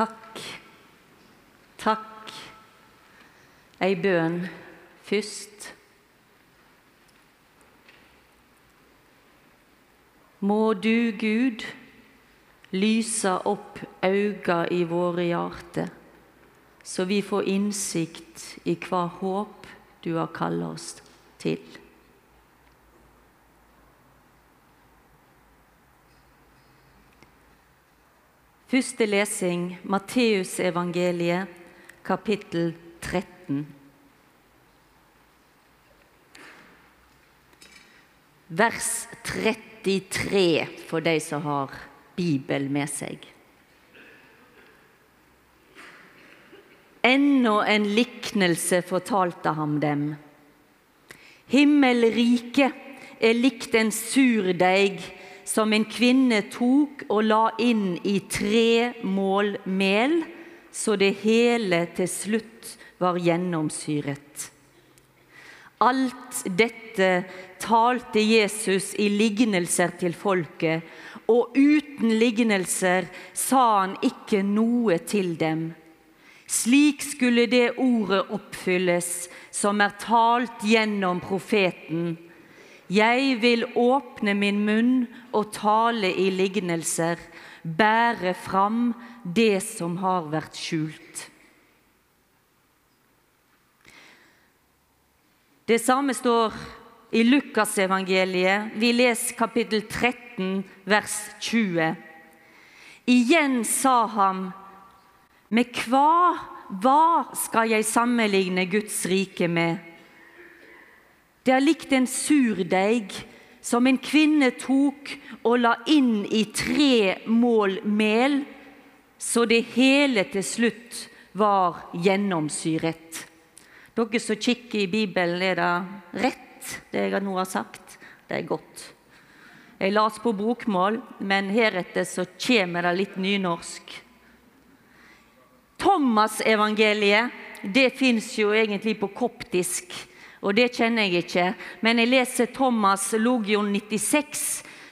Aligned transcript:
Takk. 0.00 0.38
Takk. 1.76 2.30
Ei 3.84 3.92
bønn 4.00 4.46
først. 5.04 5.66
Må 10.40 10.72
du, 10.72 11.12
Gud, 11.20 11.66
lyse 12.72 13.34
opp 13.52 13.82
auga 14.00 14.62
i 14.72 14.80
våre 14.88 15.28
hjerte, 15.28 15.84
så 16.80 17.04
vi 17.04 17.20
får 17.20 17.52
innsikt 17.58 18.46
i 18.64 18.78
hva 18.86 19.04
håp 19.20 19.68
du 20.00 20.14
har 20.16 20.32
kalla 20.32 20.72
oss 20.78 20.94
til. 21.44 21.60
Første 28.70 29.02
lesing 29.02 29.80
Matteusevangeliet, 29.90 31.48
kapittel 32.06 32.68
13. 33.02 33.64
Vers 38.46 38.90
33 39.26 40.44
for 40.86 41.02
de 41.02 41.16
som 41.18 41.42
har 41.48 41.74
Bibel 42.14 42.70
med 42.70 42.86
seg. 42.94 43.26
Enda 47.02 47.56
en 47.74 47.90
liknelse 47.98 48.84
fortalte 48.86 49.58
ham 49.58 49.80
dem. 49.82 50.12
Himmelriket 51.50 53.18
er 53.18 53.34
likt 53.34 53.74
en 53.74 53.90
surdeig 53.90 55.02
som 55.50 55.72
en 55.74 55.86
kvinne 55.90 56.44
tok 56.52 57.08
og 57.08 57.24
la 57.26 57.42
inn 57.58 57.96
i 58.06 58.20
tre 58.30 59.02
mål 59.02 59.56
mel, 59.66 60.20
så 60.70 60.94
det 61.00 61.16
hele 61.24 61.82
til 61.96 62.08
slutt 62.10 62.74
var 63.02 63.18
gjennomsyret. 63.18 64.46
Alt 65.80 66.42
dette 66.44 67.10
talte 67.58 68.22
Jesus 68.22 68.92
i 69.00 69.08
lignelser 69.10 69.96
til 69.98 70.14
folket, 70.14 70.84
og 71.30 71.56
uten 71.56 72.14
lignelser 72.20 73.08
sa 73.34 73.64
han 73.80 73.96
ikke 74.06 74.42
noe 74.46 75.00
til 75.08 75.34
dem. 75.40 75.70
Slik 76.50 77.02
skulle 77.06 77.46
det 77.50 77.78
ordet 77.78 78.24
oppfylles 78.34 79.10
som 79.54 79.80
er 79.82 79.94
talt 80.02 80.66
gjennom 80.66 81.22
profeten. 81.22 82.18
Jeg 82.90 83.36
vil 83.38 83.68
åpne 83.78 84.34
min 84.34 84.64
munn 84.66 84.94
og 85.30 85.52
tale 85.54 86.10
i 86.10 86.26
lignelser, 86.34 87.20
bære 87.62 88.34
fram 88.34 88.90
det 89.22 89.60
som 89.62 89.94
har 90.02 90.26
vært 90.32 90.58
skjult. 90.58 91.26
Det 95.70 95.78
samme 95.78 96.16
står 96.18 96.56
i 97.14 97.22
Lukasevangeliet. 97.22 98.72
Vi 98.74 98.90
leser 98.90 99.36
kapittel 99.38 99.84
13, 99.86 100.64
vers 100.90 101.14
20. 101.38 101.92
Igjen 103.06 103.60
sa 103.66 104.00
han, 104.10 104.48
med 105.54 105.78
hva, 105.86 106.34
hva 106.82 107.30
skal 107.38 107.70
jeg 107.70 107.86
sammenligne 107.86 108.66
Guds 108.70 108.98
rike 109.10 109.46
med? 109.46 109.89
Det 111.50 111.56
er 111.56 111.64
likt 111.66 111.90
en 111.90 112.04
surdeig 112.06 113.10
som 113.58 113.88
en 113.90 113.96
kvinne 113.98 114.52
tok 114.54 115.08
og 115.42 115.56
la 115.58 115.72
inn 115.90 116.20
i 116.30 116.44
tre 116.54 117.16
mål 117.26 117.80
mel, 117.90 118.36
så 119.18 119.42
det 119.50 119.64
hele 119.72 120.22
til 120.30 120.44
slutt 120.46 121.00
var 121.42 121.88
gjennomsyret. 122.04 123.18
Dere 123.98 124.20
som 124.22 124.38
kikker 124.38 124.84
i 124.84 124.86
Bibelen, 124.92 125.42
er 125.42 125.58
det 125.58 126.22
rett, 126.22 126.68
det 126.94 127.02
jeg 127.08 127.22
nå 127.26 127.34
har 127.40 127.48
sagt? 127.50 127.98
Det 128.30 128.38
er 128.38 128.46
godt. 128.46 128.84
Jeg 129.80 129.96
las 129.96 130.20
på 130.22 130.30
bokmål, 130.38 131.00
men 131.18 131.50
heretter 131.50 132.06
så 132.06 132.28
kommer 132.38 132.86
det 132.86 132.94
litt 132.94 133.18
nynorsk. 133.18 133.90
Thomas-evangeliet 135.82 137.66
det 137.74 137.88
fins 137.98 138.30
jo 138.38 138.54
egentlig 138.54 138.94
på 139.02 139.10
koptisk, 139.18 139.98
og 140.40 140.56
det 140.56 140.70
kjenner 140.72 141.06
jeg 141.06 141.24
ikke. 141.24 141.46
Men 141.84 142.00
jeg 142.00 142.10
leser 142.10 142.52
Thomas 142.54 143.10
Logion 143.18 143.68
96, 143.72 144.44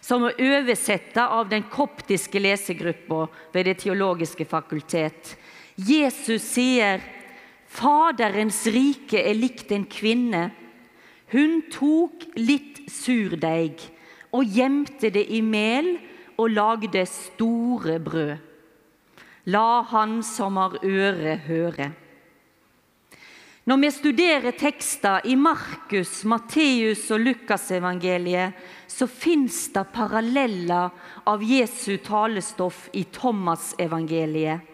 som 0.04 0.24
er 0.28 0.40
oversatt 0.40 1.16
av 1.20 1.48
den 1.50 1.66
koptiske 1.72 2.40
lesegruppa 2.40 3.26
ved 3.52 3.68
Det 3.68 3.78
teologiske 3.84 4.44
fakultet. 4.48 5.36
Jesus 5.76 6.42
sier 6.54 7.00
Faderens 7.68 8.62
rike 8.72 9.20
er 9.20 9.36
likt 9.36 9.72
en 9.76 9.84
kvinne. 9.84 10.48
Hun 11.32 11.60
tok 11.72 12.24
litt 12.40 12.80
surdeig 12.88 13.84
og 14.32 14.48
gjemte 14.48 15.10
det 15.12 15.26
i 15.28 15.42
mel 15.44 15.96
og 16.38 16.54
lagde 16.54 17.04
store 17.10 17.98
brød. 18.00 18.36
La 19.52 19.82
han 19.92 20.20
som 20.24 20.56
har 20.60 20.76
øre, 20.84 21.36
høre. 21.46 21.92
Når 23.68 23.76
vi 23.82 23.88
studerer 23.92 24.54
tekster 24.56 25.26
i 25.28 25.34
Markus, 25.36 26.22
Matteus 26.24 27.02
og 27.12 27.20
Lukasevangeliet, 27.20 28.54
så 28.88 29.04
fins 29.04 29.66
det 29.74 29.82
paralleller 29.92 30.88
av 31.28 31.44
Jesu 31.44 31.98
talestoff 32.00 32.86
i 32.96 33.02
Thomas-evangeliet. 33.12 34.64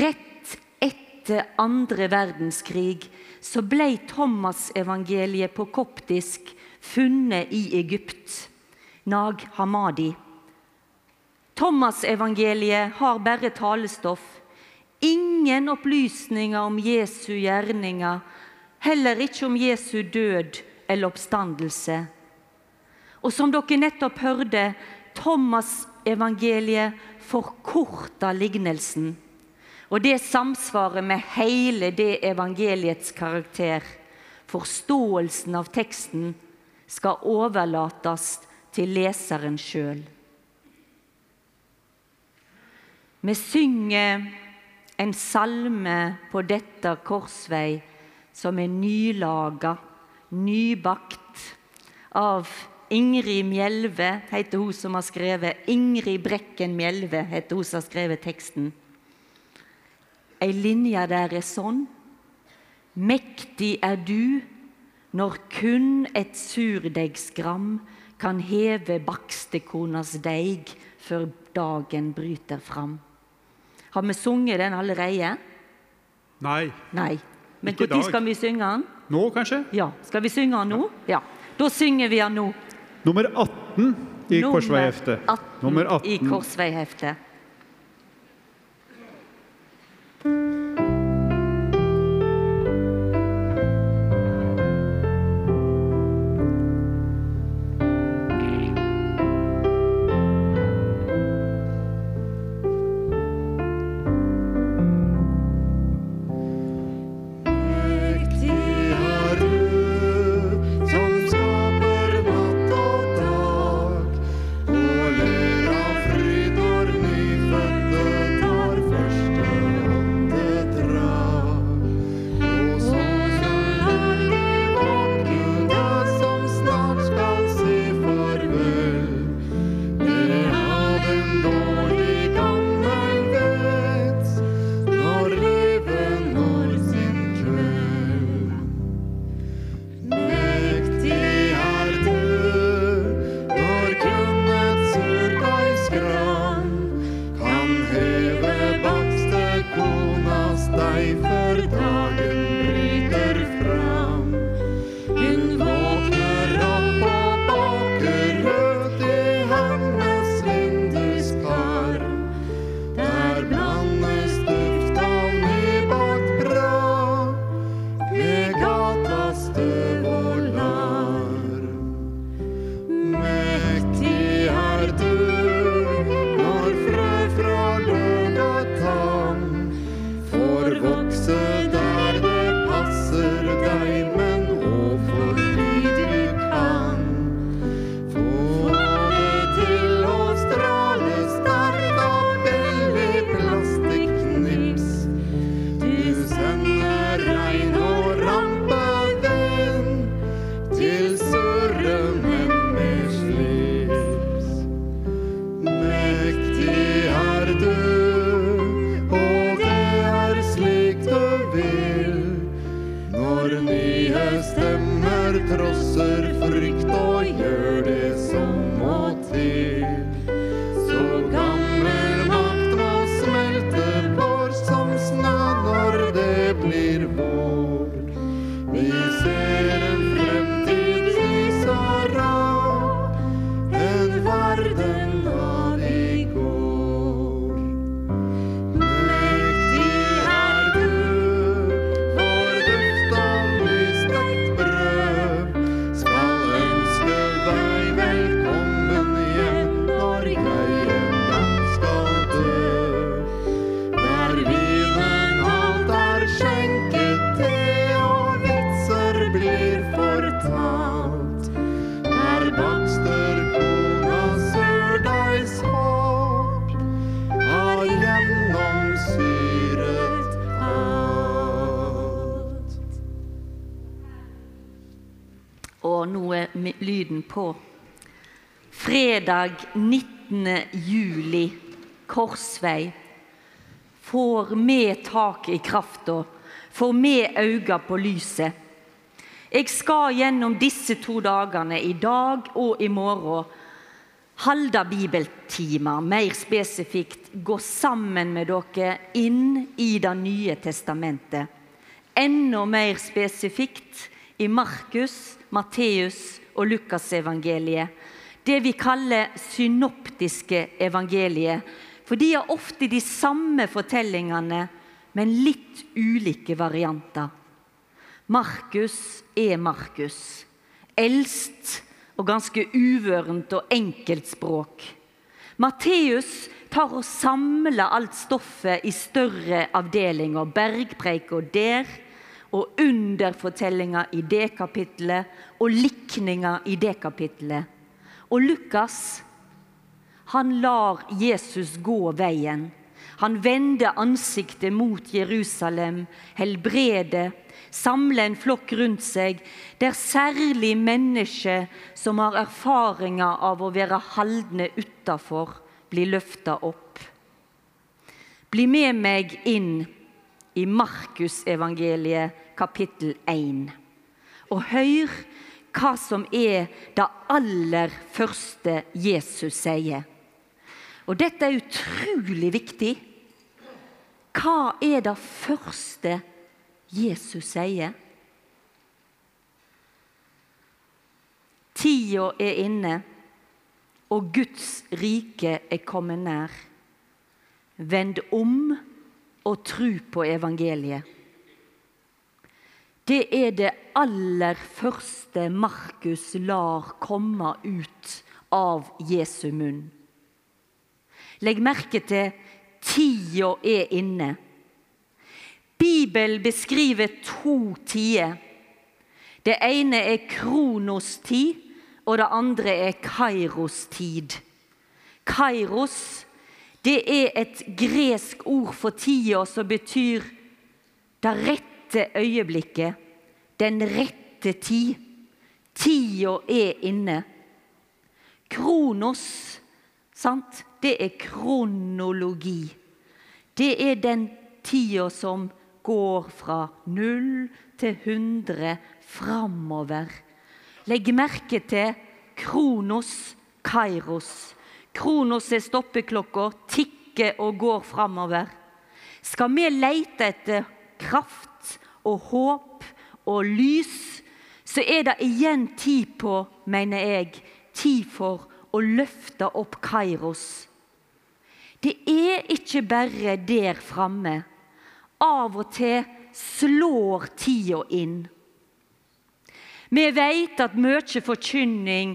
Rett 0.00 0.56
etter 0.80 1.52
andre 1.60 2.08
verdenskrig 2.08 3.04
så 3.44 3.60
ble 3.68 3.90
Thomas-evangeliet 4.08 5.52
på 5.52 5.68
koptisk 5.68 6.54
funnet 6.80 7.52
i 7.52 7.66
Egypt, 7.82 8.48
Nag 9.12 9.44
Hamadi. 9.60 10.14
Thomas-evangeliet 11.52 12.96
har 12.96 13.20
bare 13.20 13.52
talestoff. 13.52 14.39
Ingen 15.00 15.68
opplysninger 15.72 16.60
om 16.60 16.78
Jesu 16.78 17.32
gjerninger, 17.38 18.20
heller 18.84 19.22
ikke 19.24 19.46
om 19.46 19.56
Jesu 19.56 20.02
død 20.02 20.60
eller 20.88 21.08
oppstandelse. 21.08 22.02
Og 23.20 23.32
som 23.32 23.52
dere 23.52 23.78
nettopp 23.80 24.20
hørte, 24.20 24.74
Thomas-evangeliet 25.16 27.00
forkorta 27.30 28.32
lignelsen. 28.36 29.14
Og 29.90 30.04
det 30.04 30.20
samsvarer 30.22 31.02
med 31.02 31.24
hele 31.34 31.90
det 31.90 32.20
evangeliets 32.24 33.10
karakter. 33.16 33.82
Forståelsen 34.50 35.56
av 35.58 35.68
teksten 35.74 36.32
skal 36.90 37.20
overlates 37.26 38.38
til 38.74 38.92
leseren 38.94 39.58
sjøl. 39.58 40.00
Vi 43.20 43.34
synger 43.36 44.24
en 45.00 45.14
salme 45.16 45.98
på 46.32 46.42
dette 46.44 46.92
korsvei 47.06 47.80
som 48.36 48.58
er 48.60 48.68
nylaga, 48.68 49.74
nybakt, 50.36 51.46
av 52.10 52.48
Ingrid 52.90 53.46
Mjelve, 53.46 54.08
heter 54.32 54.58
hun 54.58 54.74
som 54.74 54.96
har 54.98 55.04
skrevet. 55.06 55.62
Ingrid 55.70 56.24
Brekken 56.24 56.74
Mjelve 56.76 57.22
heter 57.30 57.56
hun 57.56 57.66
som 57.66 57.78
har 57.78 57.86
skrevet 57.86 58.22
teksten. 58.24 58.72
Ei 60.42 60.50
linje 60.56 61.04
der 61.12 61.36
er 61.38 61.46
sånn. 61.46 61.84
Mektig 62.98 63.76
er 63.86 64.00
du 64.02 64.40
når 65.14 65.38
kun 65.52 66.08
et 66.18 66.34
surdeigsgram 66.38 67.76
kan 68.20 68.40
heve 68.42 68.98
bakstekonas 69.06 70.16
deig 70.24 70.74
før 71.00 71.30
dagen 71.54 72.10
bryter 72.16 72.60
fram. 72.62 72.98
Har 73.90 74.02
vi 74.02 74.14
sunget 74.14 74.58
den 74.58 74.74
allerede? 74.74 75.36
Nei. 76.40 76.72
Nei. 76.96 77.18
Men 77.60 77.74
når 77.74 78.02
skal 78.08 78.24
vi 78.24 78.34
synge 78.34 78.64
den? 78.64 78.84
Nå, 79.10 79.30
kanskje? 79.34 79.64
Ja, 79.74 79.90
Skal 80.06 80.22
vi 80.22 80.28
synge 80.28 80.56
den 80.58 80.68
nå? 80.68 80.90
Ja. 81.08 81.20
Da 81.58 81.68
synger 81.68 82.08
vi 82.08 82.16
den 82.22 82.34
nå. 82.34 82.52
Nummer 83.04 83.26
18 83.34 83.96
i 84.30 84.40
Korsveiheftet. 84.42 85.26
Nummer 85.62 85.84
18 85.98 86.10
i 86.10 86.18
korsveiheftet. 86.18 87.16
Fredag 279.40 279.56
19. 279.74 280.58
juli, 280.72 281.52
korsvei. 282.06 282.92
Får 284.00 284.56
med 284.56 285.04
tak 285.04 285.48
i 285.48 285.58
krafta, 285.58 286.24
får 286.72 286.92
med 286.92 287.38
auga 287.38 287.78
på 287.78 287.96
lyset. 287.96 288.52
Jeg 289.50 289.68
skal 289.72 290.12
gjennom 290.18 290.58
disse 290.60 290.98
to 291.00 291.22
dagene, 291.24 291.80
i 291.80 291.94
dag 291.96 292.52
og 292.54 292.82
i 292.84 292.88
morgen, 292.92 293.48
halde 294.44 294.84
bibeltimer, 294.90 296.04
mer 296.04 296.36
spesifikt 296.36 297.32
gå 297.32 297.56
sammen 297.58 298.36
med 298.36 298.52
dere 298.52 298.98
inn 299.14 299.72
i 299.76 299.98
Det 299.98 300.14
nye 300.20 300.56
testamentet. 300.60 301.48
Enda 302.14 302.66
mer 302.66 302.94
spesifikt 303.00 304.08
i 304.36 304.48
Markus, 304.48 305.38
Matteus 305.48 306.40
og 306.54 306.66
Lukasevangeliet. 306.66 307.88
Det 308.44 308.60
vi 308.64 308.72
kaller 308.72 309.32
synoptiske 309.36 310.66
evangelier. 310.80 311.60
For 312.06 312.18
de 312.18 312.32
har 312.34 312.50
ofte 312.50 312.88
de 312.90 312.98
samme 313.02 313.68
fortellingene, 313.70 314.64
men 315.14 315.34
litt 315.44 315.84
ulike 315.98 316.56
varianter. 316.58 317.28
Markus 318.30 319.22
er 319.38 319.58
Markus. 319.58 320.46
Eldst 320.98 321.80
og 322.18 322.26
ganske 322.28 322.66
uvørent 322.74 323.52
og 323.58 323.70
enkelt 323.74 324.28
språk. 324.30 324.84
Matteus 325.60 326.48
tar 326.72 326.92
og 326.94 327.04
samler 327.04 327.90
alt 327.90 328.14
stoffet 328.16 328.86
i 328.86 328.92
større 328.94 329.66
avdelinger. 329.76 330.46
Bergpreika 330.54 331.40
der, 331.52 331.90
og 332.50 332.80
underfortellinger 332.82 334.14
i 334.18 334.22
det 334.26 334.54
kapittelet, 334.58 335.26
og 335.60 335.70
likninger 335.70 336.66
i 336.66 336.74
det 336.80 336.96
kapittelet. 337.02 337.79
Og 338.30 338.44
Lukas, 338.44 339.22
han 340.30 340.60
lar 340.62 341.02
Jesus 341.18 341.74
gå 341.82 342.12
veien. 342.14 342.68
Han 343.20 343.40
vender 343.42 343.98
ansiktet 344.00 344.72
mot 344.72 345.10
Jerusalem, 345.12 346.04
helbreder, 346.38 347.34
samler 347.74 348.30
en 348.30 348.36
flokk 348.38 348.72
rundt 348.78 349.02
seg, 349.04 349.42
der 349.82 349.96
særlig 349.98 350.72
mennesker 350.78 351.66
som 351.98 352.22
har 352.22 352.38
erfaringer 352.46 353.42
av 353.50 353.60
å 353.60 353.72
være 353.74 353.98
haldne 354.14 354.70
utafor, 354.78 355.58
blir 355.90 356.12
løfta 356.14 356.56
opp. 356.62 357.02
Bli 358.50 358.66
med 358.70 358.98
meg 359.02 359.36
inn 359.46 359.82
i 360.58 360.64
Markusevangeliet 360.66 362.56
kapittel 362.58 363.14
1, 363.30 363.68
og 364.50 364.64
hør 364.70 365.12
hva 365.74 365.94
som 365.98 366.24
er 366.34 366.70
det 366.96 367.06
aller 367.30 367.92
første 368.12 368.82
Jesus 368.94 369.54
sier. 369.54 370.06
Og 371.06 371.18
dette 371.18 371.46
er 371.46 371.58
utrolig 371.58 372.52
viktig. 372.54 372.92
Hva 374.36 374.76
er 374.82 375.02
det 375.02 375.16
første 375.18 376.20
Jesus 376.94 377.52
sier? 377.54 377.94
Tida 381.80 382.26
er 382.38 382.60
inne, 382.60 382.96
og 384.10 384.32
Guds 384.34 384.82
rike 385.00 385.60
er 385.70 385.80
kommet 385.86 386.20
nær. 386.20 386.52
Vend 387.80 388.20
om 388.36 388.74
og 389.48 389.62
tru 389.64 389.94
på 390.12 390.26
evangeliet. 390.28 391.06
Det 393.10 393.24
er 393.34 393.50
det 393.50 393.70
aller 393.98 394.54
første 394.54 395.48
Markus 395.50 396.28
lar 396.38 396.92
komme 397.02 397.56
ut 397.66 398.10
av 398.54 398.92
Jesu 399.02 399.48
munn. 399.50 399.80
Legg 401.42 401.58
merke 401.58 401.98
til 402.06 402.30
tida 402.84 403.48
er 403.66 403.90
inne. 403.98 404.28
Bibelen 405.80 406.38
beskriver 406.44 407.10
to 407.24 407.74
tider. 407.82 408.36
Det 409.42 409.56
ene 409.58 410.04
er 410.12 410.28
kronos-tid, 410.30 411.58
og 412.06 412.20
det 412.20 412.28
andre 412.30 412.76
er 412.90 413.00
kairos-tid. 413.02 414.38
Kairos 415.26 416.26
det 416.84 417.00
er 417.10 417.34
et 417.42 417.64
gresk 417.76 418.46
ord 418.46 418.70
for 418.72 418.94
tida 418.96 419.42
som 419.48 419.66
betyr 419.68 420.22
det 421.20 421.34
rette 421.42 421.69
øyeblikket, 421.96 422.94
den 423.60 423.82
rette 423.82 424.52
tid. 424.52 424.94
Tida 425.74 426.38
er 426.48 426.80
inne. 426.82 427.22
Kronos, 428.50 429.60
sant? 430.12 430.64
det 430.82 430.96
er 431.00 431.16
kronologi. 431.20 432.70
Det 433.56 433.74
er 433.84 433.98
den 434.00 434.28
tida 434.64 435.08
som 435.12 435.48
går 435.84 436.28
fra 436.32 436.60
null 436.86 437.48
til 437.80 437.96
100 438.04 438.76
framover. 439.04 440.08
Legg 440.88 441.12
merke 441.14 441.60
til 441.68 441.94
kronos, 442.36 443.36
kairos. 443.64 444.54
Kronos 444.96 445.50
er 445.52 445.62
stoppeklokka, 445.62 446.50
tikker 446.68 447.40
og 447.40 447.58
går 447.60 447.84
framover. 447.84 448.48
Skal 449.22 449.52
vi 449.52 449.68
lete 449.68 450.30
etter 450.32 450.64
kraft 451.00 451.49
og 452.08 452.30
håp 452.30 452.86
og 453.30 453.44
lys, 453.46 454.22
så 454.64 454.82
er 454.86 455.04
det 455.08 455.16
igjen 455.24 455.70
tid 455.78 456.16
på, 456.20 456.44
mener 456.70 457.02
jeg, 457.02 457.42
tid 457.74 458.06
for 458.10 458.46
å 458.70 458.80
løfte 458.82 459.48
opp 459.58 459.80
Kairos. 459.82 460.66
Det 461.80 461.96
er 462.08 462.44
ikke 462.52 462.82
bare 462.86 463.36
der 463.48 463.78
framme. 463.80 464.36
Av 465.20 465.56
og 465.56 465.72
til 465.74 466.04
slår 466.36 467.26
tida 467.40 467.80
inn. 467.96 468.22
Vi 469.90 470.04
vet 470.14 470.60
at 470.62 470.76
mye 470.78 471.22
forkynning 471.24 472.14